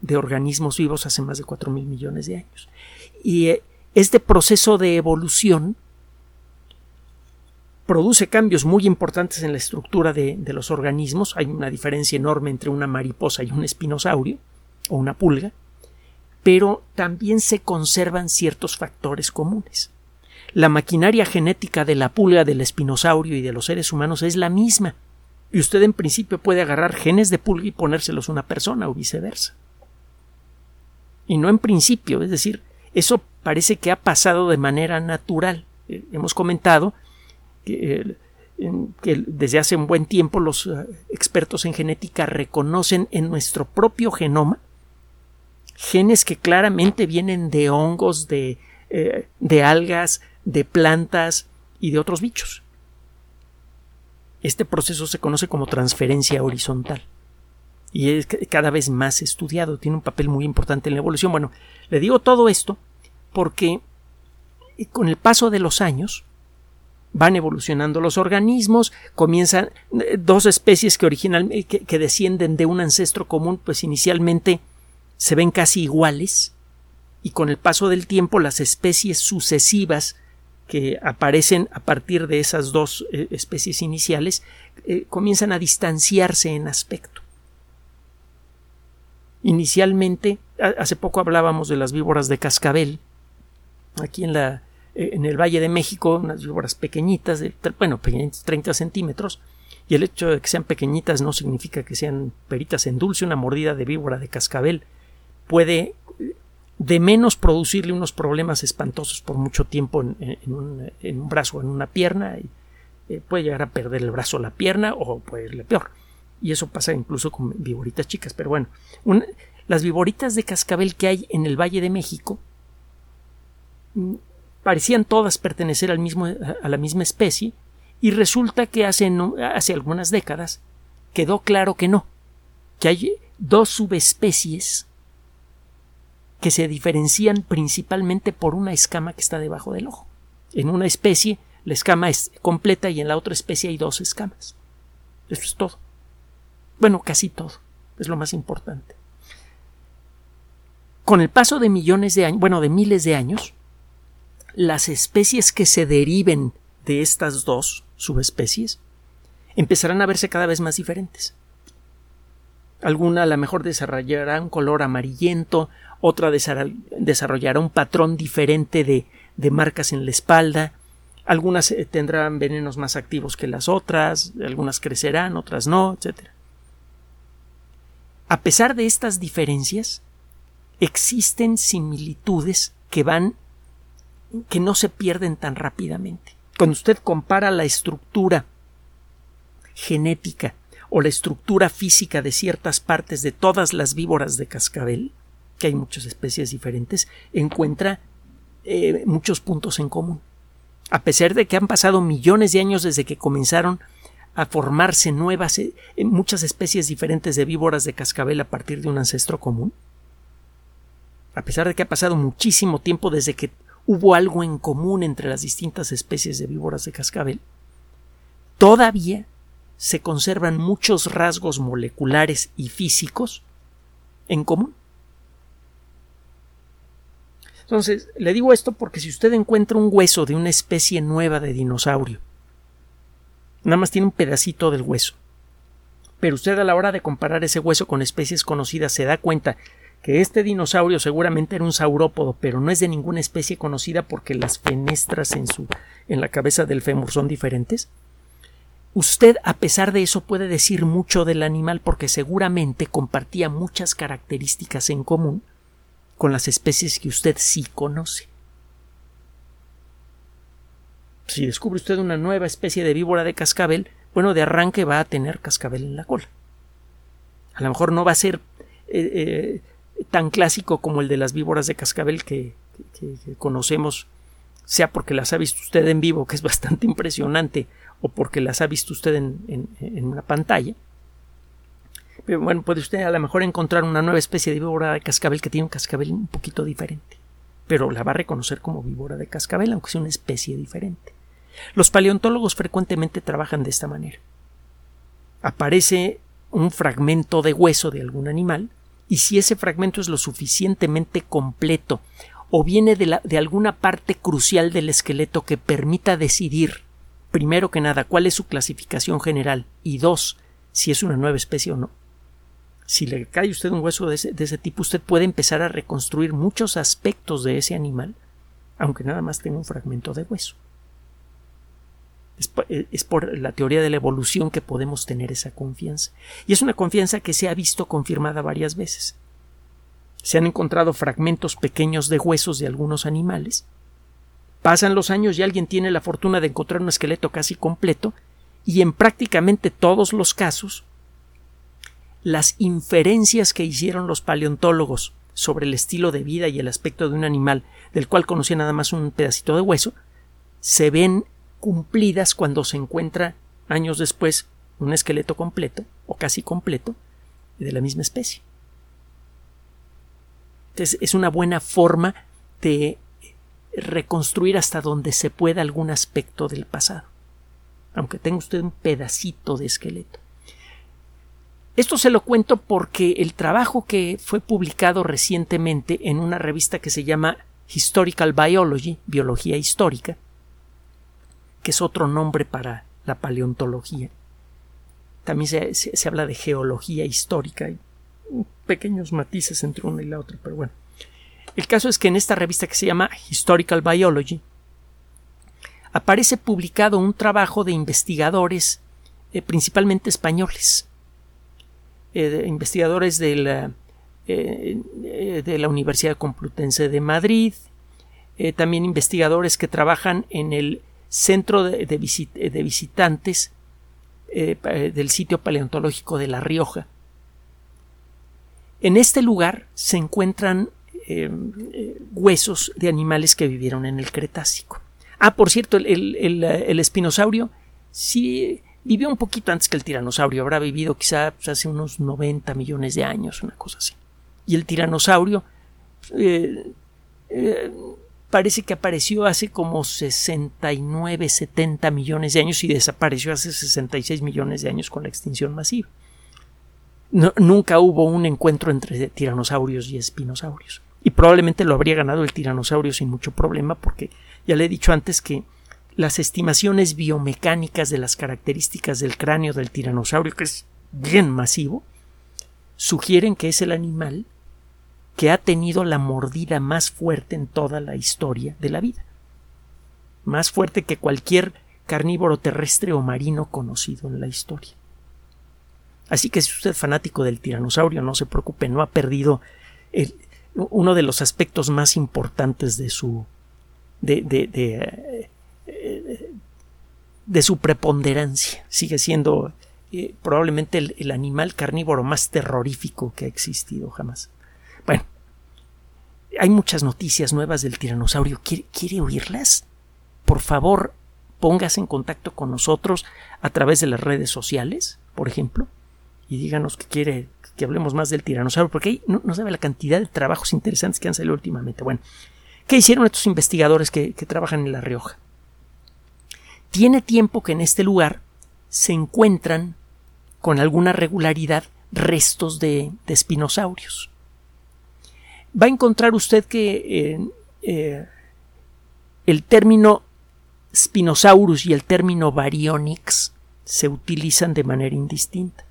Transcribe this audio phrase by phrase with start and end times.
[0.00, 2.68] de organismos vivos hace más de 4 mil millones de años.
[3.22, 3.62] Y eh,
[3.94, 5.76] este proceso de evolución
[7.86, 11.36] produce cambios muy importantes en la estructura de, de, los organismos.
[11.36, 14.38] Hay una diferencia enorme entre una mariposa y un espinosaurio
[14.88, 15.52] o una pulga,
[16.42, 19.90] pero también se conservan ciertos factores comunes.
[20.52, 24.48] La maquinaria genética de la pulga, del espinosaurio y de los seres humanos es la
[24.48, 24.94] misma,
[25.52, 28.94] y usted en principio puede agarrar genes de pulga y ponérselos a una persona o
[28.94, 29.54] viceversa
[31.30, 32.60] y no en principio, es decir,
[32.92, 35.64] eso parece que ha pasado de manera natural.
[35.88, 36.92] Eh, hemos comentado
[37.64, 38.16] que,
[39.00, 44.10] que, desde hace un buen tiempo los eh, expertos en genética reconocen en nuestro propio
[44.10, 44.58] genoma
[45.76, 48.58] genes que claramente vienen de hongos, de,
[48.90, 51.46] eh, de algas, de plantas
[51.78, 52.64] y de otros bichos.
[54.42, 57.04] Este proceso se conoce como transferencia horizontal
[57.92, 61.32] y es cada vez más estudiado, tiene un papel muy importante en la evolución.
[61.32, 61.50] Bueno,
[61.88, 62.78] le digo todo esto
[63.32, 63.80] porque
[64.92, 66.24] con el paso de los años
[67.12, 69.70] van evolucionando los organismos, comienzan
[70.00, 74.60] eh, dos especies que originalmente que, que descienden de un ancestro común, pues inicialmente
[75.16, 76.54] se ven casi iguales
[77.22, 80.16] y con el paso del tiempo las especies sucesivas
[80.66, 84.44] que aparecen a partir de esas dos eh, especies iniciales
[84.86, 87.19] eh, comienzan a distanciarse en aspecto.
[89.42, 90.38] Inicialmente,
[90.78, 92.98] hace poco hablábamos de las víboras de cascabel,
[94.02, 94.62] aquí en, la,
[94.94, 99.40] eh, en el Valle de México, unas víboras pequeñitas, de, bueno, 30 centímetros,
[99.88, 103.36] y el hecho de que sean pequeñitas no significa que sean peritas en dulce, una
[103.36, 104.84] mordida de víbora de cascabel
[105.46, 105.94] puede
[106.78, 111.86] de menos producirle unos problemas espantosos por mucho tiempo en, un, brazo o en una
[111.86, 112.38] pierna.
[112.38, 112.48] Y,
[113.10, 115.90] eh, puede llegar a perder el brazo o la pierna o puede irle peor.
[116.42, 118.34] Y eso pasa incluso con viboritas chicas.
[118.34, 118.66] Pero bueno,
[119.68, 122.38] las viboritas de cascabel que hay en el Valle de México
[123.94, 124.14] mm,
[124.62, 127.52] parecían todas pertenecer al mismo, a la misma especie
[128.00, 129.10] y resulta que hace,
[129.54, 130.60] hace algunas décadas
[131.12, 132.06] quedó claro que no,
[132.78, 134.86] que hay dos subespecies
[136.40, 140.06] que se diferencian principalmente por una escama que está debajo del ojo.
[140.54, 144.56] En una especie la escama es completa y en la otra especie hay dos escamas.
[145.28, 145.78] Eso es todo.
[146.80, 147.52] Bueno, casi todo.
[147.98, 148.96] Es lo más importante.
[151.04, 153.54] Con el paso de millones de años, bueno, de miles de años,
[154.54, 156.52] las especies que se deriven
[156.86, 158.80] de estas dos subespecies
[159.56, 161.34] empezarán a verse cada vez más diferentes.
[162.82, 165.68] Alguna a lo mejor desarrollará un color amarillento,
[166.00, 169.06] otra desarrollará un patrón diferente de,
[169.36, 170.72] de marcas en la espalda,
[171.26, 176.30] algunas eh, tendrán venenos más activos que las otras, algunas crecerán, otras no, etc.
[178.30, 180.02] A pesar de estas diferencias,
[180.78, 183.34] existen similitudes que van
[184.48, 186.36] que no se pierden tan rápidamente.
[186.56, 188.46] Cuando usted compara la estructura
[189.74, 190.54] genética
[190.90, 195.10] o la estructura física de ciertas partes de todas las víboras de cascabel,
[195.58, 197.98] que hay muchas especies diferentes, encuentra
[198.62, 200.20] eh, muchos puntos en común.
[200.92, 203.80] A pesar de que han pasado millones de años desde que comenzaron
[204.40, 208.96] a formarse nuevas, eh, muchas especies diferentes de víboras de cascabel a partir de un
[208.96, 209.70] ancestro común,
[211.34, 213.50] a pesar de que ha pasado muchísimo tiempo desde que
[213.84, 217.38] hubo algo en común entre las distintas especies de víboras de cascabel,
[218.56, 219.26] todavía
[219.76, 223.42] se conservan muchos rasgos moleculares y físicos
[224.28, 224.74] en común.
[227.60, 231.52] Entonces, le digo esto porque si usted encuentra un hueso de una especie nueva de
[231.52, 232.20] dinosaurio,
[233.64, 235.14] nada más tiene un pedacito del hueso,
[236.20, 239.56] pero usted a la hora de comparar ese hueso con especies conocidas se da cuenta
[240.02, 244.34] que este dinosaurio seguramente era un saurópodo, pero no es de ninguna especie conocida porque
[244.34, 245.66] las fenestras en su
[246.08, 247.88] en la cabeza del fémur son diferentes.
[248.92, 254.90] Usted, a pesar de eso, puede decir mucho del animal porque seguramente compartía muchas características
[254.90, 255.42] en común
[256.18, 258.29] con las especies que usted sí conoce.
[261.30, 265.04] Si descubre usted una nueva especie de víbora de cascabel, bueno, de arranque va a
[265.04, 266.24] tener cascabel en la cola.
[267.54, 268.40] A lo mejor no va a ser
[268.88, 269.60] eh,
[269.98, 272.54] eh, tan clásico como el de las víboras de cascabel que,
[273.38, 274.08] conocemos,
[274.64, 277.68] sea porque las ha visto usted en vivo, que es bastante impresionante,
[278.00, 280.74] o porque las ha visto usted en una pantalla,
[282.26, 285.50] bueno, puede usted a lo mejor encontrar una nueva especie de víbora de cascabel que
[285.50, 287.18] tiene un cascabel un poquito diferente,
[287.66, 291.19] pero la va a reconocer como víbora de cascabel, aunque sea una especie diferente.
[291.74, 294.18] Los paleontólogos frecuentemente trabajan de esta manera.
[295.42, 298.70] Aparece un fragmento de hueso de algún animal,
[299.08, 302.00] y si ese fragmento es lo suficientemente completo
[302.50, 306.82] o viene de, de alguna parte crucial del esqueleto que permita decidir,
[307.30, 310.36] primero que nada, cuál es su clasificación general y dos,
[310.72, 311.90] si es una nueva especie o no,
[312.90, 316.76] si le cae usted un hueso de ese, tipo, usted puede empezar a reconstruir muchos
[316.76, 318.16] aspectos de ese animal,
[318.78, 320.56] aunque nada más tenga un fragmento de hueso.
[322.40, 326.10] Es, eh, es, por la teoría de la evolución que podemos tener esa confianza.
[326.48, 329.14] Y es una confianza que se ha visto confirmada varias veces.
[330.22, 333.64] Se han encontrado fragmentos pequeños de huesos de algunos animales.
[334.62, 338.12] Pasan los años y alguien tiene la fortuna de encontrar un esqueleto casi completo
[338.66, 340.84] y en prácticamente todos los casos
[342.22, 347.14] las inferencias que hicieron los paleontólogos sobre el estilo de vida y el aspecto de
[347.14, 347.62] un animal
[347.94, 349.94] del cual conocía nada más un pedacito de hueso
[350.60, 351.24] se ven
[351.60, 353.34] cumplidas cuando se encuentra
[353.68, 354.48] años después
[354.78, 356.94] un esqueleto completo o casi completo
[357.58, 358.42] de la misma especie.
[360.70, 362.14] Entonces es una buena forma
[362.62, 362.98] de
[363.76, 367.04] reconstruir hasta donde se pueda algún aspecto del pasado,
[367.94, 370.18] aunque tenga usted un pedacito de esqueleto.
[371.76, 376.90] Esto se lo cuento porque el trabajo que fue publicado recientemente en una revista que
[376.90, 377.38] se llama
[377.68, 380.16] Historical Biology, Biología Histórica,
[381.62, 384.08] que es otro nombre para la paleontología.
[385.24, 387.66] También se, se, habla de geología histórica.
[387.66, 387.78] Hay
[388.66, 390.72] pequeños matices entre una y la otra, pero bueno.
[391.56, 394.40] El caso es que en esta revista que se llama Historical Biology
[395.92, 398.80] aparece publicado un trabajo de investigadores
[399.32, 400.88] eh, principalmente españoles,
[402.14, 403.70] eh, investigadores de la,
[404.26, 407.54] eh, de la Universidad Complutense de Madrid,
[408.56, 411.98] también investigadores que trabajan en el centro de,
[412.62, 413.52] visitantes
[414.28, 416.86] eh, del sitio paleontológico de La Rioja.
[418.80, 420.70] En este lugar se encuentran
[421.06, 421.28] eh,
[421.72, 424.80] eh, huesos de animales que vivieron en el Cretácico.
[425.18, 427.50] Ah, por cierto, el, espinosaurio
[427.90, 432.54] sí vivió un poquito antes que el tiranosaurio, habrá vivido quizá pues, hace unos 90
[432.54, 433.94] millones de años, una cosa así.
[434.46, 435.42] Y el tiranosaurio
[438.30, 444.62] parece que apareció hace como 69, 70 millones de años y desapareció hace 66 millones
[444.62, 445.88] de años con la extinción masiva.
[447.10, 450.80] nunca hubo un encuentro entre tiranosaurios y espinosaurios.
[451.02, 454.10] Y probablemente lo habría ganado el tiranosaurio sin mucho problema porque
[454.46, 455.42] ya le he dicho antes que
[455.96, 461.82] las estimaciones biomecánicas de las características del cráneo del tiranosaurio, que es bien masivo,
[462.76, 464.24] sugieren que es el animal
[465.20, 469.04] que ha tenido la mordida más fuerte en toda la historia de la vida.
[470.24, 471.52] Más fuerte que cualquier
[471.84, 474.72] carnívoro terrestre o marino conocido en la historia.
[476.08, 479.42] Así que si usted es fanático del tiranosaurio, no se preocupe, no ha perdido
[480.54, 483.26] uno de los aspectos más importantes de su
[484.00, 485.28] de, de,
[487.26, 488.64] de, su preponderancia.
[488.70, 489.52] Sigue siendo
[489.92, 494.30] eh, probablemente el animal carnívoro más terrorífico que ha existido jamás.
[496.38, 498.40] Hay muchas noticias nuevas del tiranosaurio.
[498.42, 499.64] ¿Quiere, oírlas?
[500.24, 500.94] Por favor,
[501.40, 503.04] póngase en contacto con nosotros
[503.42, 505.66] a través de las redes sociales, por ejemplo,
[506.28, 509.98] y díganos que quiere que hablemos más del tiranosaurio, porque ahí no, sabe la cantidad
[509.98, 511.82] de trabajos interesantes que han salido últimamente.
[511.82, 512.00] Bueno,
[512.66, 515.18] ¿qué hicieron estos investigadores que, trabajan en La Rioja?
[516.70, 518.20] Tiene tiempo que en este lugar
[518.68, 519.74] se encuentran
[520.40, 524.09] con alguna regularidad restos de espinosaurios
[525.54, 527.28] va a encontrar usted que eh,
[527.62, 528.06] eh,
[529.26, 530.02] el término
[530.74, 533.32] Spinosaurus y el término Baryonyx
[533.64, 535.64] se utilizan de manera indistinta.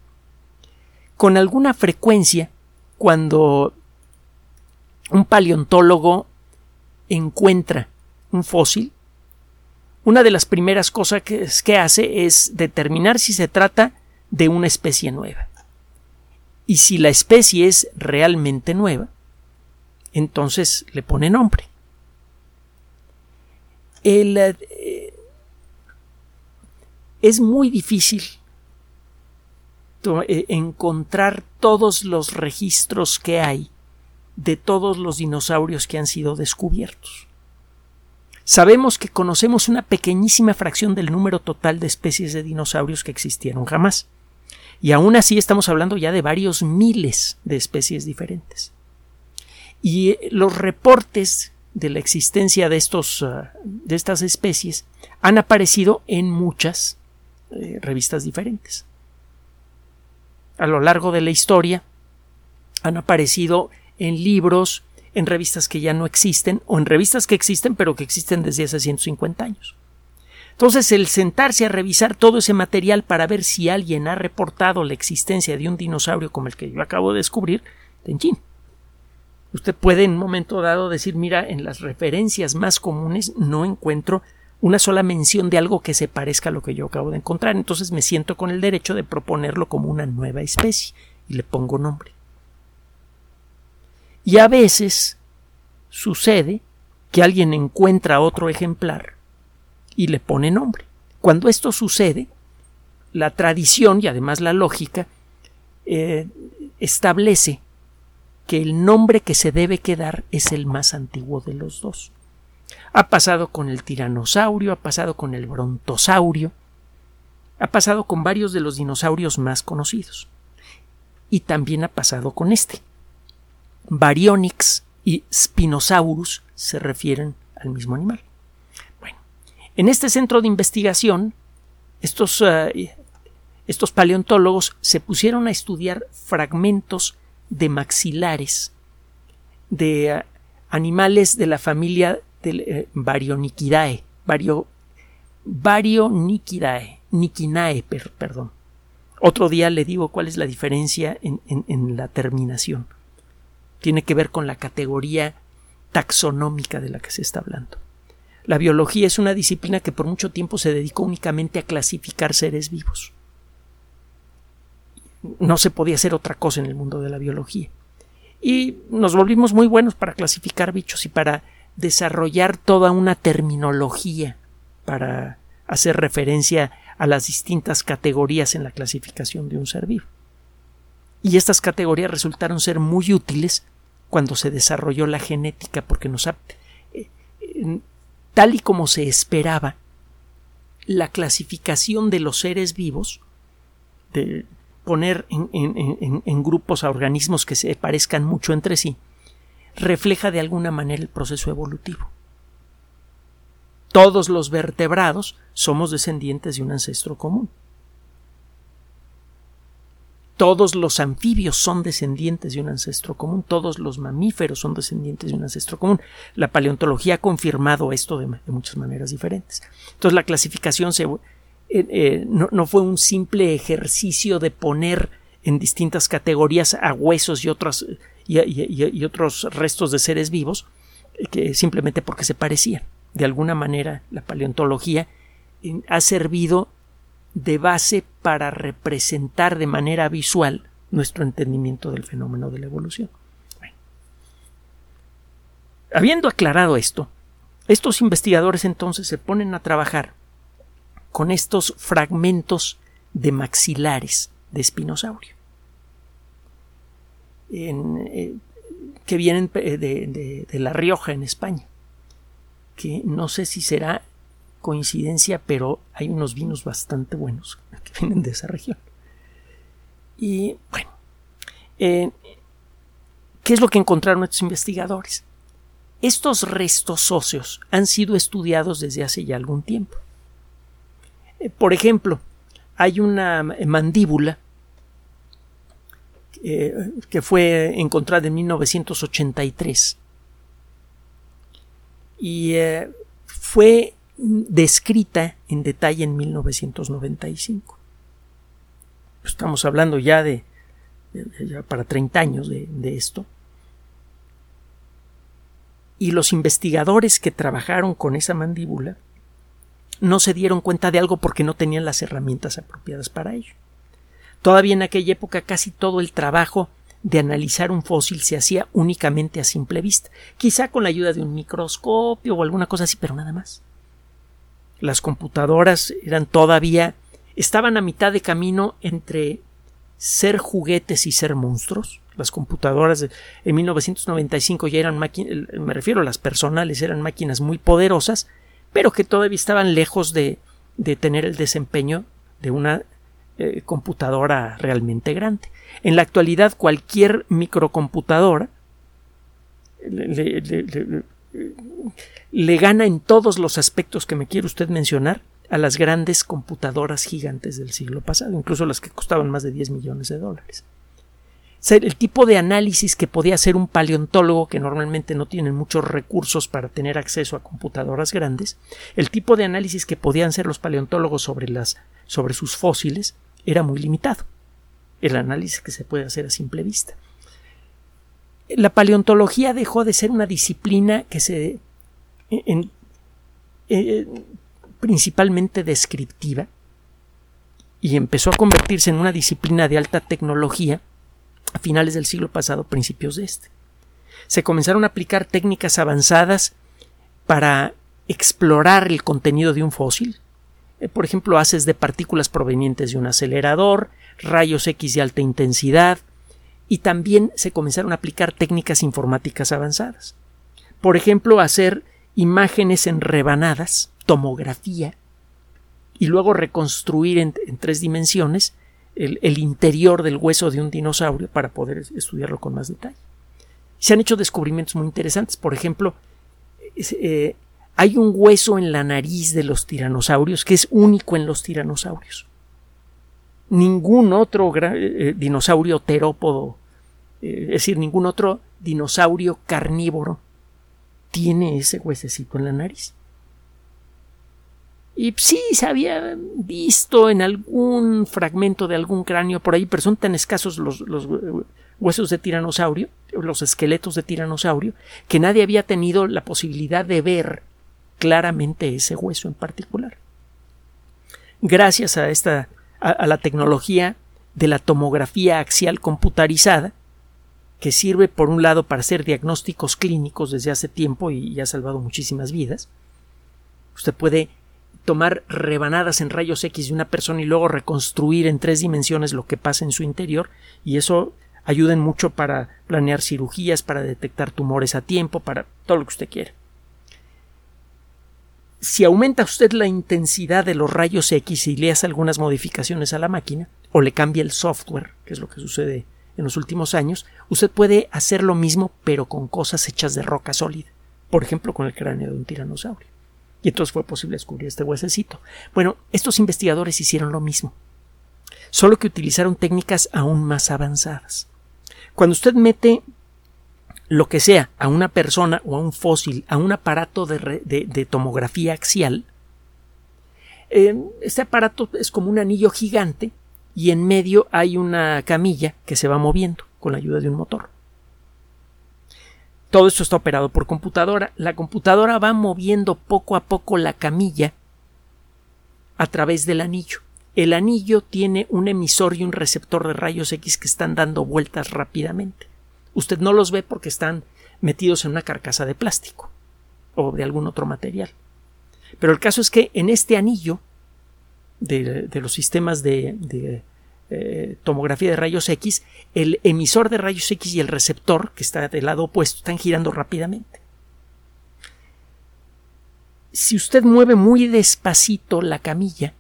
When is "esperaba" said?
189.07-189.75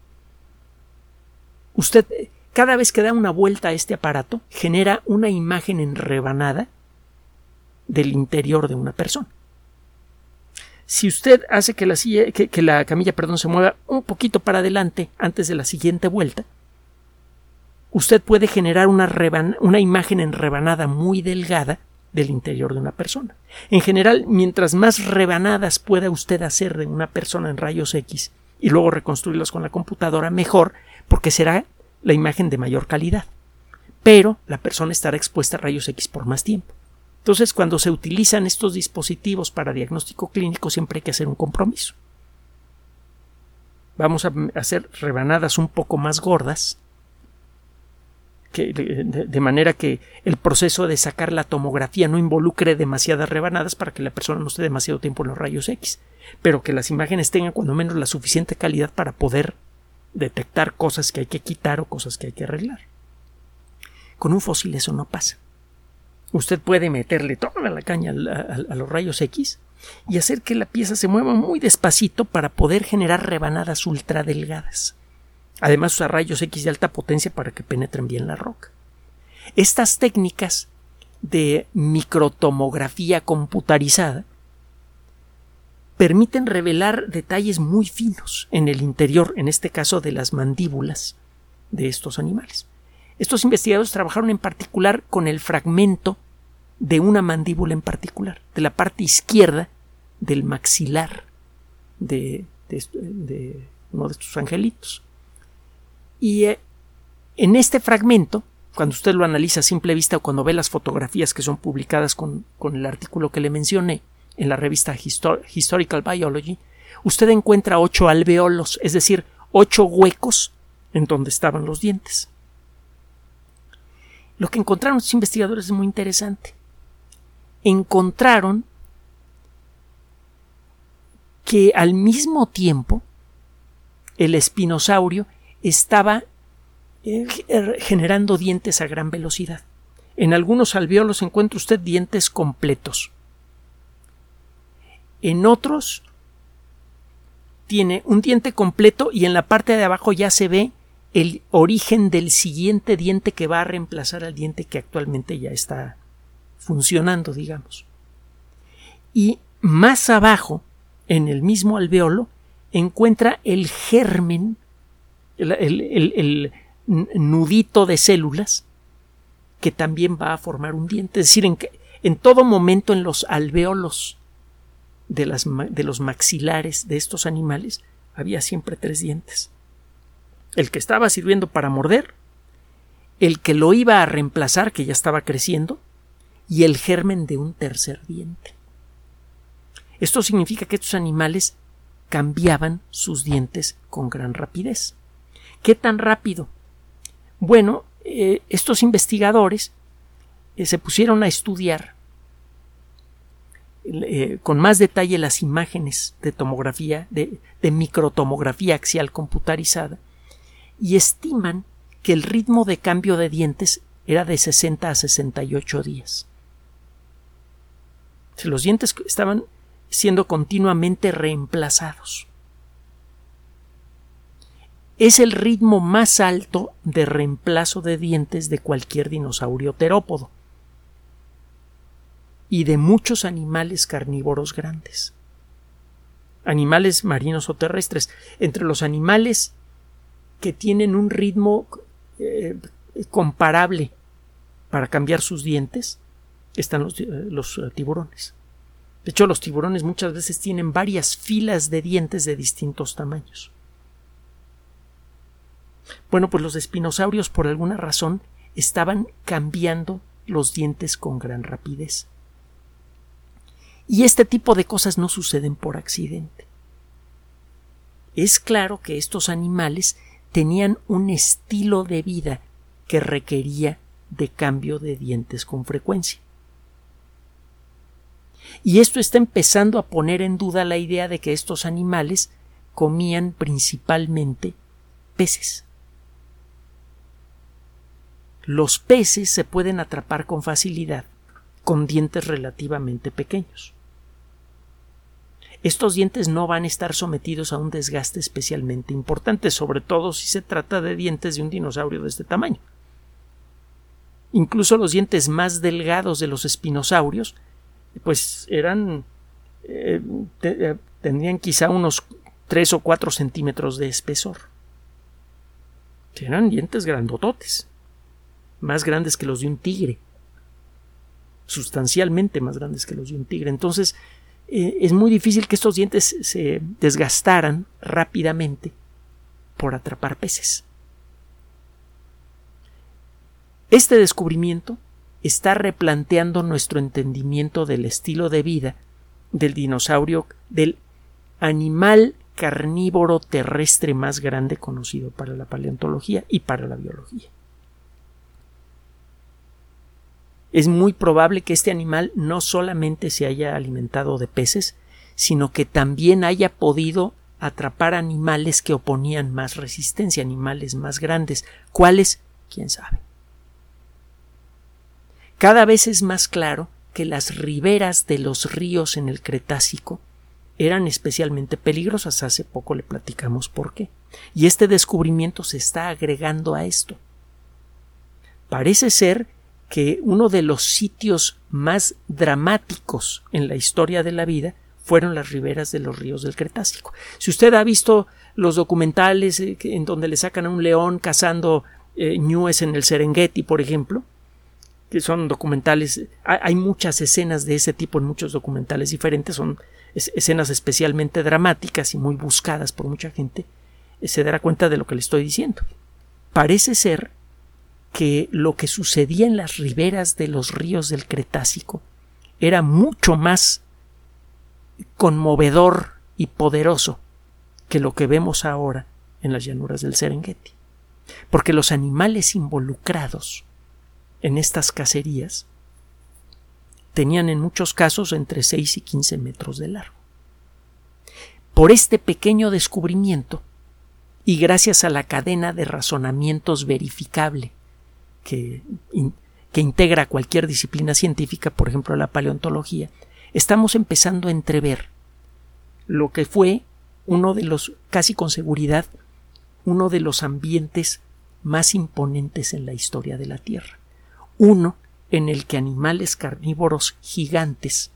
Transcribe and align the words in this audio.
usted 1.73 2.05
cada 2.53 2.75
vez 2.75 2.91
que 2.91 3.01
da 3.01 3.13
una 3.13 3.31
vuelta 3.31 3.69
a 3.69 3.73
este 3.73 3.93
aparato 3.93 4.41
genera 4.49 5.01
una 5.05 5.29
imagen 5.29 5.79
en 5.79 5.95
rebanada 5.95 6.67
del 7.87 8.11
interior 8.11 8.67
de 8.67 8.75
una 8.75 8.91
persona. 8.91 9.27
Si 10.85 11.07
usted 11.07 11.43
hace 11.49 11.73
que 11.73 11.85
la, 11.85 11.95
que 11.95 12.61
la 12.61 12.85
camilla 12.85 13.13
perdón, 13.13 13.37
se 13.37 13.47
mueva 13.47 13.75
un 13.87 14.03
poquito 14.03 14.39
para 14.39 14.59
adelante 14.59 15.09
antes 15.17 15.47
de 15.47 15.55
la 15.55 15.65
siguiente 15.65 16.07
vuelta, 16.07 16.45
usted 17.91 18.21
puede 18.21 18.47
generar 18.47 18.87
una, 18.87 19.79
imagen 19.79 20.19
en 20.19 20.33
rebanada 20.33 20.87
muy 20.87 21.21
delgada 21.21 21.79
del 22.11 22.29
interior 22.29 22.73
de 22.73 22.79
una 22.79 22.91
persona. 22.91 23.35
En 23.69 23.81
general, 23.81 24.25
mientras 24.27 24.73
más 24.73 25.05
rebanadas 25.05 25.79
pueda 25.79 26.09
usted 26.09 26.41
hacer 26.41 26.77
de 26.77 26.85
una 26.85 27.07
persona 27.07 27.49
en 27.49 27.57
rayos 27.57 27.93
X 27.93 28.31
y 28.59 28.69
luego 28.69 28.91
reconstruirlos 28.91 29.51
con 29.51 29.61
la 29.61 29.69
computadora, 29.69 30.29
mejor, 30.29 30.73
porque 31.07 31.31
será 31.31 31.65
la 32.01 32.13
imagen 32.13 32.49
de 32.49 32.57
mayor 32.57 32.87
calidad. 32.87 33.25
Pero 34.03 34.37
la 34.47 34.57
persona 34.57 34.91
estará 34.91 35.17
expuesta 35.17 35.57
a 35.57 35.59
rayos 35.59 35.87
X 35.87 36.07
por 36.07 36.25
más 36.25 36.43
tiempo. 36.43 36.73
Entonces, 37.19 37.53
cuando 37.53 37.79
se 37.79 37.91
utilizan 37.91 38.45
estos 38.45 38.73
dispositivos 38.73 39.51
para 39.51 39.73
diagnóstico 39.73 40.29
clínico, 40.29 40.69
siempre 40.69 40.97
hay 40.97 41.01
que 41.01 41.11
hacer 41.11 41.27
un 41.27 41.35
compromiso. 41.35 41.93
Vamos 43.97 44.23
a 44.23 44.31
hacer 44.55 44.89
rebanadas 45.01 45.57
un 45.57 45.67
poco 45.67 45.97
más 45.97 46.21
gordas 46.21 46.79
de, 48.53 49.39
manera 49.39 49.73
que 49.73 49.99
el 50.25 50.37
proceso 50.37 50.87
de 50.87 50.97
sacar 50.97 51.31
la 51.31 51.43
tomografía 51.43 52.07
no 52.07 52.17
involucre 52.17 52.75
demasiadas 52.75 53.29
rebanadas 53.29 53.75
para 53.75 53.93
que 53.93 54.03
la 54.03 54.09
persona 54.09 54.39
no 54.39 54.47
esté 54.47 54.63
demasiado 54.63 54.99
tiempo 54.99 55.23
en 55.23 55.29
los 55.29 55.37
rayos 55.37 55.69
X, 55.69 55.99
pero 56.41 56.63
que 56.63 56.73
las 56.73 56.89
imágenes 56.89 57.31
tengan 57.31 57.51
cuando 57.51 57.75
menos 57.75 57.95
la 57.95 58.05
suficiente 58.05 58.55
calidad 58.55 58.91
para 58.91 59.11
poder 59.11 59.53
detectar 60.13 60.73
cosas 60.73 61.11
que 61.11 61.21
hay 61.21 61.25
que 61.27 61.39
quitar 61.39 61.79
o 61.79 61.85
cosas 61.85 62.17
que 62.17 62.27
hay 62.27 62.33
que 62.33 62.45
arreglar. 62.45 62.79
Con 64.17 64.33
un 64.33 64.41
fósil 64.41 64.73
eso 64.75 64.93
no 64.93 65.05
pasa. 65.05 65.37
Usted 66.31 66.59
puede 66.59 66.89
meterle 66.89 67.35
toda 67.35 67.69
la 67.69 67.81
caña 67.81 68.11
a 68.11 68.75
los 68.75 68.89
rayos 68.89 69.21
X 69.21 69.59
y 70.07 70.17
hacer 70.17 70.41
que 70.41 70.55
la 70.55 70.65
pieza 70.65 70.95
se 70.95 71.07
mueva 71.07 71.33
muy 71.33 71.59
despacito 71.59 72.25
para 72.25 72.49
poder 72.49 72.83
generar 72.83 73.27
rebanadas 73.27 73.87
ultra 73.87 74.23
delgadas. 74.23 74.95
Además 75.61 75.95
usa 75.95 76.07
rayos 76.07 76.41
X 76.41 76.63
de 76.63 76.69
alta 76.69 76.89
potencia 76.89 77.31
para 77.31 77.51
que 77.51 77.63
penetren 77.63 78.07
bien 78.07 78.27
la 78.27 78.35
roca. 78.35 78.69
Estas 79.55 79.97
técnicas 79.97 80.67
de 81.21 81.67
microtomografía 81.73 83.21
computarizada 83.21 84.23
permiten 85.97 86.45
revelar 86.45 87.07
detalles 87.09 87.59
muy 87.59 87.85
finos 87.85 88.47
en 88.51 88.69
el 88.69 88.81
interior, 88.81 89.33
en 89.35 89.49
este 89.49 89.69
caso 89.69 89.99
de 89.99 90.13
las 90.13 90.31
mandíbulas 90.31 91.17
de 91.71 91.87
estos 91.87 92.19
animales. 92.19 92.67
Estos 93.17 93.43
investigadores 93.43 93.91
trabajaron 93.91 94.29
en 94.29 94.37
particular 94.37 95.03
con 95.09 95.27
el 95.27 95.41
fragmento 95.41 96.17
de 96.79 97.01
una 97.01 97.21
mandíbula 97.21 97.73
en 97.73 97.81
particular, 97.81 98.41
de 98.55 98.61
la 98.61 98.69
parte 98.69 99.03
izquierda 99.03 99.67
del 100.21 100.45
maxilar 100.45 101.25
de, 101.99 102.45
de 102.69 103.67
uno 103.91 104.07
de 104.07 104.11
estos 104.13 104.37
angelitos. 104.37 105.03
Y 106.19 106.45
eh, 106.45 106.59
en 107.37 107.55
este 107.55 107.79
fragmento, 107.79 108.43
cuando 108.75 108.93
usted 108.93 109.13
lo 109.13 109.25
analiza 109.25 109.61
a 109.61 109.63
simple 109.63 109.95
vista 109.95 110.17
o 110.17 110.19
cuando 110.19 110.43
ve 110.43 110.53
las 110.53 110.69
fotografías 110.69 111.33
que 111.33 111.41
son 111.41 111.57
publicadas 111.57 112.15
con, 112.15 112.45
el 112.73 112.85
artículo 112.85 113.29
que 113.29 113.39
le 113.39 113.49
mencioné 113.49 114.01
en 114.37 114.49
la 114.49 114.55
revista 114.55 114.95
Historical 114.95 116.01
Biology, 116.01 116.57
usted 117.03 117.29
encuentra 117.29 117.79
ocho 117.79 118.07
alveolos, 118.07 118.79
es 118.81 118.93
decir, 118.93 119.25
ocho 119.51 119.85
huecos 119.85 120.51
en 120.93 121.05
donde 121.05 121.29
estaban 121.29 121.65
los 121.65 121.81
dientes. 121.81 122.29
Lo 124.37 124.49
que 124.49 124.59
encontraron 124.59 124.97
los 124.97 125.13
investigadores 125.13 125.65
es 125.65 125.71
muy 125.71 125.85
interesante. 125.85 126.53
encontraron 127.63 128.63
que 131.43 131.73
al 131.75 131.93
mismo 131.93 132.45
tiempo 132.45 133.01
el 134.17 134.35
espinosaurio 134.35 135.25
estaba 135.63 136.23
eh, 137.03 137.27
generando 137.79 138.37
dientes 138.37 138.81
a 138.81 138.87
gran 138.87 139.11
velocidad. 139.11 139.61
En 140.17 140.33
algunos 140.33 140.75
alvéolos 140.75 141.21
encuentra 141.21 141.57
usted 141.57 141.79
dientes 141.79 142.29
completos. 142.29 143.11
En 145.21 145.45
otros 145.45 146.03
tiene 147.67 148.01
un 148.05 148.21
diente 148.21 148.53
completo 148.53 149.09
y 149.13 149.25
en 149.25 149.33
la 149.33 149.47
parte 149.47 149.77
de 149.77 149.83
abajo 149.83 150.11
ya 150.11 150.29
se 150.29 150.47
ve 150.47 150.71
el 151.13 151.41
origen 151.51 152.09
del 152.09 152.31
siguiente 152.31 152.97
diente 152.97 153.31
que 153.31 153.47
va 153.47 153.61
a 153.61 153.65
reemplazar 153.65 154.23
al 154.23 154.35
diente 154.35 154.65
que 154.65 154.79
actualmente 154.79 155.39
ya 155.39 155.51
está 155.51 155.97
funcionando, 156.57 157.33
digamos. 157.33 157.85
Y 159.13 159.39
más 159.61 160.09
abajo, 160.09 160.61
en 161.07 161.27
el 161.27 161.41
mismo 161.41 161.77
alveolo, 161.77 162.27
encuentra 162.71 163.39
el 163.43 163.67
germen, 163.67 164.57
el, 165.39 166.51
nudito 166.87 167.85
de 167.85 167.97
células 167.97 168.65
que 169.61 169.71
también 169.71 170.17
va 170.19 170.33
a 170.33 170.37
formar 170.37 170.73
un 170.73 170.87
diente. 170.87 171.19
Es 171.19 171.27
decir, 171.27 171.45
en, 171.45 171.57
en 172.03 172.15
todo 172.15 172.43
momento 172.43 172.93
en 172.93 173.03
los 173.03 173.25
alveolos 173.29 174.19
de, 175.09 175.25
los 175.83 175.99
maxilares 175.99 176.87
de 176.87 176.97
estos 176.97 177.25
animales 177.25 177.81
había 178.15 178.41
siempre 178.41 178.77
tres 178.77 178.99
dientes. 178.99 179.49
El 180.55 180.71
que 180.71 180.79
estaba 180.79 181.09
sirviendo 181.09 181.47
para 181.47 181.69
morder, 181.69 182.13
el 183.19 183.39
que 183.39 183.53
lo 183.53 183.73
iba 183.73 184.01
a 184.01 184.05
reemplazar, 184.05 184.71
que 184.71 184.85
ya 184.85 184.93
estaba 184.93 185.21
creciendo, 185.21 185.79
y 186.47 186.63
el 186.63 186.77
germen 186.77 187.25
de 187.25 187.37
un 187.37 187.53
tercer 187.53 187.99
diente. 188.07 188.55
Esto 189.99 190.23
significa 190.23 190.65
que 190.65 190.77
estos 190.77 190.93
animales 190.93 191.55
cambiaban 192.07 192.81
sus 192.89 193.23
dientes 193.23 193.77
con 193.89 194.09
gran 194.09 194.33
rapidez. 194.33 194.95
¿Qué 195.61 195.75
tan 195.75 195.97
rápido? 195.97 196.47
Bueno, 197.39 197.83
eh, 198.03 198.41
estos 198.49 198.83
investigadores 198.83 199.71
eh, 200.55 200.65
se 200.65 200.77
pusieron 200.77 201.23
a 201.23 201.27
estudiar 201.27 201.93
eh, 203.85 204.39
con 204.43 204.59
más 204.59 204.77
detalle 204.77 205.17
las 205.17 205.41
imágenes 205.41 206.15
de 206.21 206.31
tomografía, 206.31 207.07
de, 207.09 207.39
de 207.61 207.71
microtomografía 207.71 208.75
axial 208.75 209.11
computarizada, 209.11 209.97
y 210.79 210.95
estiman 210.95 211.65
que 212.03 212.13
el 212.13 212.23
ritmo 212.23 212.65
de 212.65 212.77
cambio 212.77 213.17
de 213.17 213.29
dientes 213.29 213.81
era 214.07 214.25
de 214.25 214.37
60 214.37 214.89
a 214.89 214.95
68 214.95 215.83
días. 215.83 216.25
Los 218.43 218.63
dientes 218.63 218.95
estaban 219.05 219.43
siendo 219.89 220.27
continuamente 220.27 221.11
reemplazados. 221.11 222.28
Es 224.99 225.21
el 225.21 225.31
ritmo 225.31 225.79
más 225.79 226.19
alto 226.19 226.73
de 226.83 227.05
reemplazo 227.05 227.81
de 227.81 227.97
dientes 227.97 228.49
de 228.49 228.59
cualquier 228.59 229.09
dinosaurio 229.09 229.71
terópodo 229.71 230.29
y 232.49 232.65
de 232.65 232.75
muchos 232.75 233.23
animales 233.23 233.87
carnívoros 233.87 234.53
grandes. 234.53 235.13
Animales 236.43 237.05
marinos 237.05 237.49
o 237.49 237.53
terrestres. 237.53 238.09
Entre 238.41 238.65
los 238.65 238.83
animales 238.83 239.53
que 240.41 240.51
tienen 240.51 240.95
un 240.95 241.09
ritmo 241.09 241.65
eh, 242.17 242.57
comparable 243.09 243.91
para 244.69 244.87
cambiar 244.87 245.21
sus 245.21 245.43
dientes 245.43 245.97
están 246.57 246.83
los, 246.83 246.99
eh, 246.99 247.71
tiburones. 247.73 248.33
De 249.05 249.11
hecho, 249.11 249.27
los 249.27 249.39
tiburones 249.39 249.83
muchas 249.83 250.11
veces 250.11 250.41
tienen 250.41 250.73
varias 250.73 251.15
filas 251.15 251.69
de 251.69 251.81
dientes 251.81 252.25
de 252.25 252.35
distintos 252.35 252.97
tamaños. 252.97 253.51
Bueno, 256.11 256.29
pues 256.29 256.43
los 256.43 256.55
espinosaurios 256.55 257.29
por 257.29 257.47
alguna 257.47 257.77
razón 257.77 258.21
estaban 258.55 259.07
cambiando 259.25 260.01
los 260.25 260.53
dientes 260.53 260.97
con 260.97 261.19
gran 261.19 261.43
rapidez. 261.43 262.07
Y 263.87 264.03
este 264.03 264.25
tipo 264.25 264.53
de 264.53 264.65
cosas 264.65 264.97
no 264.97 265.09
suceden 265.09 265.55
por 265.55 265.77
accidente. 265.77 266.45
Es 268.15 268.39
claro 268.39 268.81
que 268.81 268.97
estos 268.97 269.29
animales 269.29 269.97
tenían 270.31 270.77
un 270.87 271.09
estilo 271.09 271.83
de 271.83 272.01
vida 272.01 272.41
que 272.87 272.99
requería 272.99 273.79
de 274.09 274.27
cambio 274.27 274.79
de 274.79 274.95
dientes 274.95 275.45
con 275.45 275.65
frecuencia. 275.65 276.19
Y 278.63 278.79
esto 278.79 278.99
está 278.99 279.17
empezando 279.17 279.79
a 279.79 279.85
poner 279.85 280.21
en 280.21 280.37
duda 280.37 280.65
la 280.65 280.77
idea 280.77 281.07
de 281.07 281.19
que 281.19 281.33
estos 281.33 281.65
animales 281.65 282.29
comían 282.73 283.31
principalmente 283.31 284.53
peces. 285.15 285.65
Los 288.45 288.79
peces 288.79 289.29
se 289.29 289.43
pueden 289.43 289.79
atrapar 289.79 290.25
con 290.25 290.43
facilidad 290.43 291.05
con 291.63 291.85
dientes 291.85 292.25
relativamente 292.25 293.11
pequeños 293.11 293.73
estos 295.61 295.93
dientes 295.93 296.29
no 296.29 296.47
van 296.47 296.63
a 296.63 296.67
estar 296.67 296.93
sometidos 296.93 297.51
a 297.51 297.57
un 297.57 297.69
desgaste 297.69 298.19
especialmente 298.19 298.93
importante, 298.93 299.51
sobre 299.51 299.81
todo 299.81 300.13
si 300.13 300.27
se 300.27 300.41
trata 300.41 300.79
de 300.81 300.95
dientes 300.95 301.35
de 301.35 301.41
un 301.41 301.49
dinosaurio 301.49 302.01
de 302.01 302.07
este 302.07 302.23
tamaño. 302.23 302.59
Incluso 304.31 304.77
los 304.77 304.91
dientes 304.91 305.27
más 305.27 305.61
delgados 305.61 306.19
de 306.19 306.27
los 306.27 306.45
espinosaurios, 306.45 307.35
pues 308.03 308.45
eran. 308.49 309.03
Eh, 309.63 310.01
eh, 310.43 310.75
tendrían 311.01 311.39
quizá 311.39 311.69
unos 311.69 312.03
3 312.47 312.73
o 312.73 312.79
4 312.79 313.11
centímetros 313.11 313.77
de 313.77 313.87
espesor. 313.87 314.37
Eran 316.15 316.49
dientes 316.49 316.85
grandototes, 316.85 317.67
más 318.61 318.83
grandes 318.83 319.17
que 319.17 319.25
los 319.25 319.41
de 319.41 319.47
un 319.47 319.57
tigre, 319.57 319.97
sustancialmente 321.45 322.41
más 322.41 322.57
grandes 322.57 322.85
que 322.85 322.95
los 322.95 323.09
de 323.09 323.15
un 323.15 323.25
tigre. 323.25 323.49
Entonces, 323.49 323.95
eh, 324.47 324.77
es 324.81 324.93
muy 324.93 325.11
difícil 325.11 325.47
que 325.47 325.55
estos 325.55 325.75
dientes 325.75 326.15
se 326.21 326.61
desgastaran 326.79 327.65
rápidamente 327.81 328.71
por 329.57 329.75
atrapar 329.75 330.15
peces. 330.15 330.63
Este 333.69 333.95
descubrimiento 333.97 334.77
está 335.21 335.53
replanteando 335.53 336.43
nuestro 336.43 336.79
entendimiento 336.79 337.65
del 337.65 337.85
estilo 337.85 338.29
de 338.29 338.41
vida 338.41 338.75
del 339.31 339.53
dinosaurio, 339.53 340.25
del 340.49 340.77
animal 341.39 342.15
carnívoro 342.35 343.19
terrestre 343.19 343.93
más 343.93 344.21
grande 344.21 344.57
conocido 344.57 345.11
para 345.11 345.33
la 345.33 345.45
paleontología 345.45 346.23
y 346.29 346.39
para 346.39 346.67
la 346.67 346.77
biología. 346.77 347.29
Es 350.51 350.67
muy 350.67 350.93
probable 350.93 351.41
que 351.41 351.53
este 351.53 351.71
animal 351.71 352.11
no 352.15 352.41
solamente 352.41 353.09
se 353.09 353.25
haya 353.25 353.55
alimentado 353.55 354.17
de 354.17 354.27
peces, 354.27 354.75
sino 355.15 355.51
que 355.51 355.65
también 355.65 356.23
haya 356.23 356.49
podido 356.49 357.13
atrapar 357.39 357.93
animales 357.93 358.61
que 358.61 358.73
oponían 358.73 359.33
más 359.33 359.55
resistencia, 359.55 360.23
animales 360.23 360.75
más 360.75 360.99
grandes. 360.99 361.45
¿Cuáles? 361.71 362.19
¿Quién 362.53 362.69
sabe? 362.69 362.99
Cada 365.37 365.65
vez 365.65 365.87
es 365.87 366.01
más 366.01 366.27
claro 366.27 366.67
que 366.93 367.05
las 367.05 367.37
riberas 367.37 368.07
de 368.07 368.19
los 368.19 368.51
ríos 368.51 368.97
en 368.97 369.07
el 369.07 369.21
Cretácico 369.21 370.01
eran 370.57 370.87
especialmente 370.87 371.55
peligrosas. 371.55 372.23
Hace 372.23 372.43
poco 372.43 372.75
le 372.75 372.83
platicamos 372.83 373.47
por 373.47 373.73
qué. 373.73 373.89
Y 374.33 374.47
este 374.47 374.67
descubrimiento 374.67 375.43
se 375.43 375.57
está 375.57 375.89
agregando 375.89 376.55
a 376.55 376.65
esto. 376.65 376.97
Parece 378.49 378.89
ser 378.89 379.27
que 379.69 379.99
uno 380.01 380.29
de 380.29 380.41
los 380.41 380.63
sitios 380.63 381.37
más 381.51 381.95
dramáticos 382.07 383.23
en 383.31 383.47
la 383.47 383.55
historia 383.55 384.03
de 384.03 384.11
la 384.11 384.25
vida 384.25 384.55
fueron 384.83 385.13
las 385.13 385.29
riberas 385.29 385.71
de 385.71 385.79
los 385.79 385.99
ríos 385.99 386.23
del 386.23 386.35
Cretácico. 386.35 386.93
Si 387.19 387.29
usted 387.29 387.53
ha 387.53 387.63
visto 387.63 388.07
los 388.35 388.55
documentales 388.55 389.39
eh, 389.39 389.55
en 389.61 389.85
donde 389.85 390.07
le 390.07 390.17
sacan 390.17 390.47
a 390.47 390.49
un 390.49 390.63
león 390.63 390.97
cazando 390.97 391.63
eh, 391.95 392.15
en 392.15 392.75
el 392.75 392.83
Serengeti, 392.83 393.43
por 393.43 393.61
ejemplo, 393.61 394.03
que 394.89 394.99
son 395.01 395.27
documentales, 395.27 396.01
hay 396.23 396.55
muchas 396.55 396.99
escenas 397.01 397.45
de 397.45 397.55
ese 397.55 397.73
tipo 397.73 397.99
en 397.99 398.05
muchos 398.05 398.31
documentales 398.31 398.89
diferentes, 398.89 399.35
son 399.35 399.59
escenas 399.93 400.49
especialmente 400.49 401.21
dramáticas 401.21 401.93
y 401.93 401.99
muy 401.99 402.15
buscadas 402.15 402.71
por 402.71 402.87
mucha 402.87 403.11
gente, 403.11 403.45
eh, 404.01 404.07
se 404.07 404.23
dará 404.23 404.39
cuenta 404.39 404.69
de 404.69 404.77
lo 404.77 404.87
que 404.87 404.95
le 404.95 405.01
estoy 405.01 405.23
diciendo. 405.23 405.61
Parece 406.33 406.73
ser 406.73 407.11
que 407.91 408.29
lo 408.31 408.55
que 408.55 408.67
sucedía 408.67 409.27
en 409.27 409.37
las 409.37 409.57
riberas 409.57 410.15
de 410.15 410.27
los 410.27 410.51
ríos 410.51 410.89
del 410.89 411.07
Cretácico 411.07 411.81
era 412.39 412.61
mucho 412.61 413.15
más 413.15 413.61
conmovedor 414.95 415.93
y 416.15 416.27
poderoso 416.27 416.99
que 417.67 417.79
lo 417.79 417.93
que 417.93 418.07
vemos 418.07 418.45
ahora 418.45 418.85
en 419.21 419.33
las 419.33 419.45
llanuras 419.45 419.81
del 419.81 419.95
Serengeti. 419.95 420.51
Porque 421.29 421.53
los 421.53 421.71
animales 421.71 422.35
involucrados 422.35 423.43
en 424.21 424.37
estas 424.37 424.71
cacerías 424.71 425.45
tenían 426.93 427.29
en 427.29 427.39
muchos 427.39 427.73
casos 427.73 428.13
entre 428.13 428.43
6 428.43 428.77
y 428.77 428.81
15 428.81 429.17
metros 429.17 429.57
de 429.57 429.69
largo. 429.69 429.95
Por 431.53 431.71
este 431.71 431.99
pequeño 431.99 432.51
descubrimiento, 432.51 433.41
y 434.25 434.37
gracias 434.37 434.83
a 434.83 434.89
la 434.89 435.03
cadena 435.03 435.53
de 435.53 435.65
razonamientos 435.65 436.65
verificable 436.65 437.51
que, 438.23 438.61
integra 439.53 440.05
cualquier 440.07 440.47
disciplina 440.47 440.93
científica, 440.93 441.49
por 441.49 441.67
ejemplo 441.67 441.95
la 441.95 442.07
paleontología, 442.07 442.89
estamos 443.33 443.75
empezando 443.75 444.27
a 444.27 444.31
entrever 444.31 444.87
lo 445.87 446.09
que 446.13 446.25
fue 446.25 446.63
uno 447.05 447.33
de 447.33 447.43
los, 447.43 447.73
casi 447.89 448.13
con 448.13 448.29
seguridad, 448.29 448.85
uno 449.65 449.89
de 449.89 449.99
los 449.99 450.23
ambientes 450.23 451.01
más 451.43 451.75
imponentes 451.75 452.53
en 452.53 452.65
la 452.65 452.73
historia 452.73 453.17
de 453.17 453.25
la 453.25 453.37
Tierra. 453.37 453.79
Uno 454.37 454.77
en 455.11 455.27
el 455.27 455.45
que 455.45 455.57
animales 455.57 456.15
carnívoros 456.15 456.95
gigantes, 457.01 457.91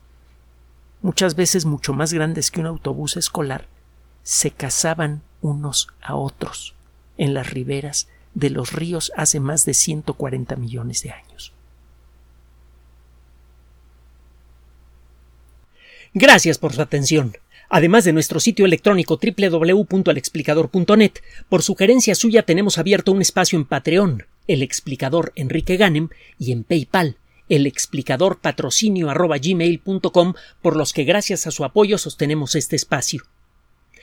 muchas 1.00 1.36
veces 1.36 1.64
mucho 1.64 1.92
más 1.92 2.12
grandes 2.12 2.50
que 2.50 2.60
un 2.60 2.66
autobús 2.66 3.16
escolar, 3.16 3.66
se 4.22 4.50
cazaban 4.50 5.22
unos 5.40 5.88
a 6.02 6.16
otros 6.16 6.74
en 7.16 7.34
las 7.34 7.50
riberas 7.50 8.08
de 8.34 8.50
los 8.50 8.72
ríos 8.72 9.12
hace 9.16 9.40
más 9.40 9.64
de 9.64 9.74
140 9.74 10.56
millones 10.56 11.02
de 11.02 11.10
años. 11.10 11.52
Gracias 16.12 16.58
por 16.58 16.72
su 16.72 16.82
atención. 16.82 17.36
Además 17.68 18.04
de 18.04 18.12
nuestro 18.12 18.38
sitio 18.38 18.66
electrónico 18.66 19.18
www.alexplicador.net, 19.18 21.12
por 21.48 21.62
sugerencia 21.62 22.14
suya 22.14 22.42
tenemos 22.42 22.78
abierto 22.78 23.10
un 23.10 23.20
espacio 23.20 23.58
en 23.58 23.64
Patreon, 23.64 24.26
el 24.46 24.62
explicador 24.62 25.32
Enrique 25.34 25.76
Ganem, 25.76 26.10
y 26.38 26.52
en 26.52 26.62
PayPal, 26.62 27.16
el 27.48 27.66
explicador 27.66 28.38
patrocinio 28.38 29.08
por 30.62 30.76
los 30.76 30.92
que 30.92 31.04
gracias 31.04 31.46
a 31.46 31.50
su 31.50 31.64
apoyo 31.64 31.98
sostenemos 31.98 32.54
este 32.54 32.76
espacio. 32.76 33.24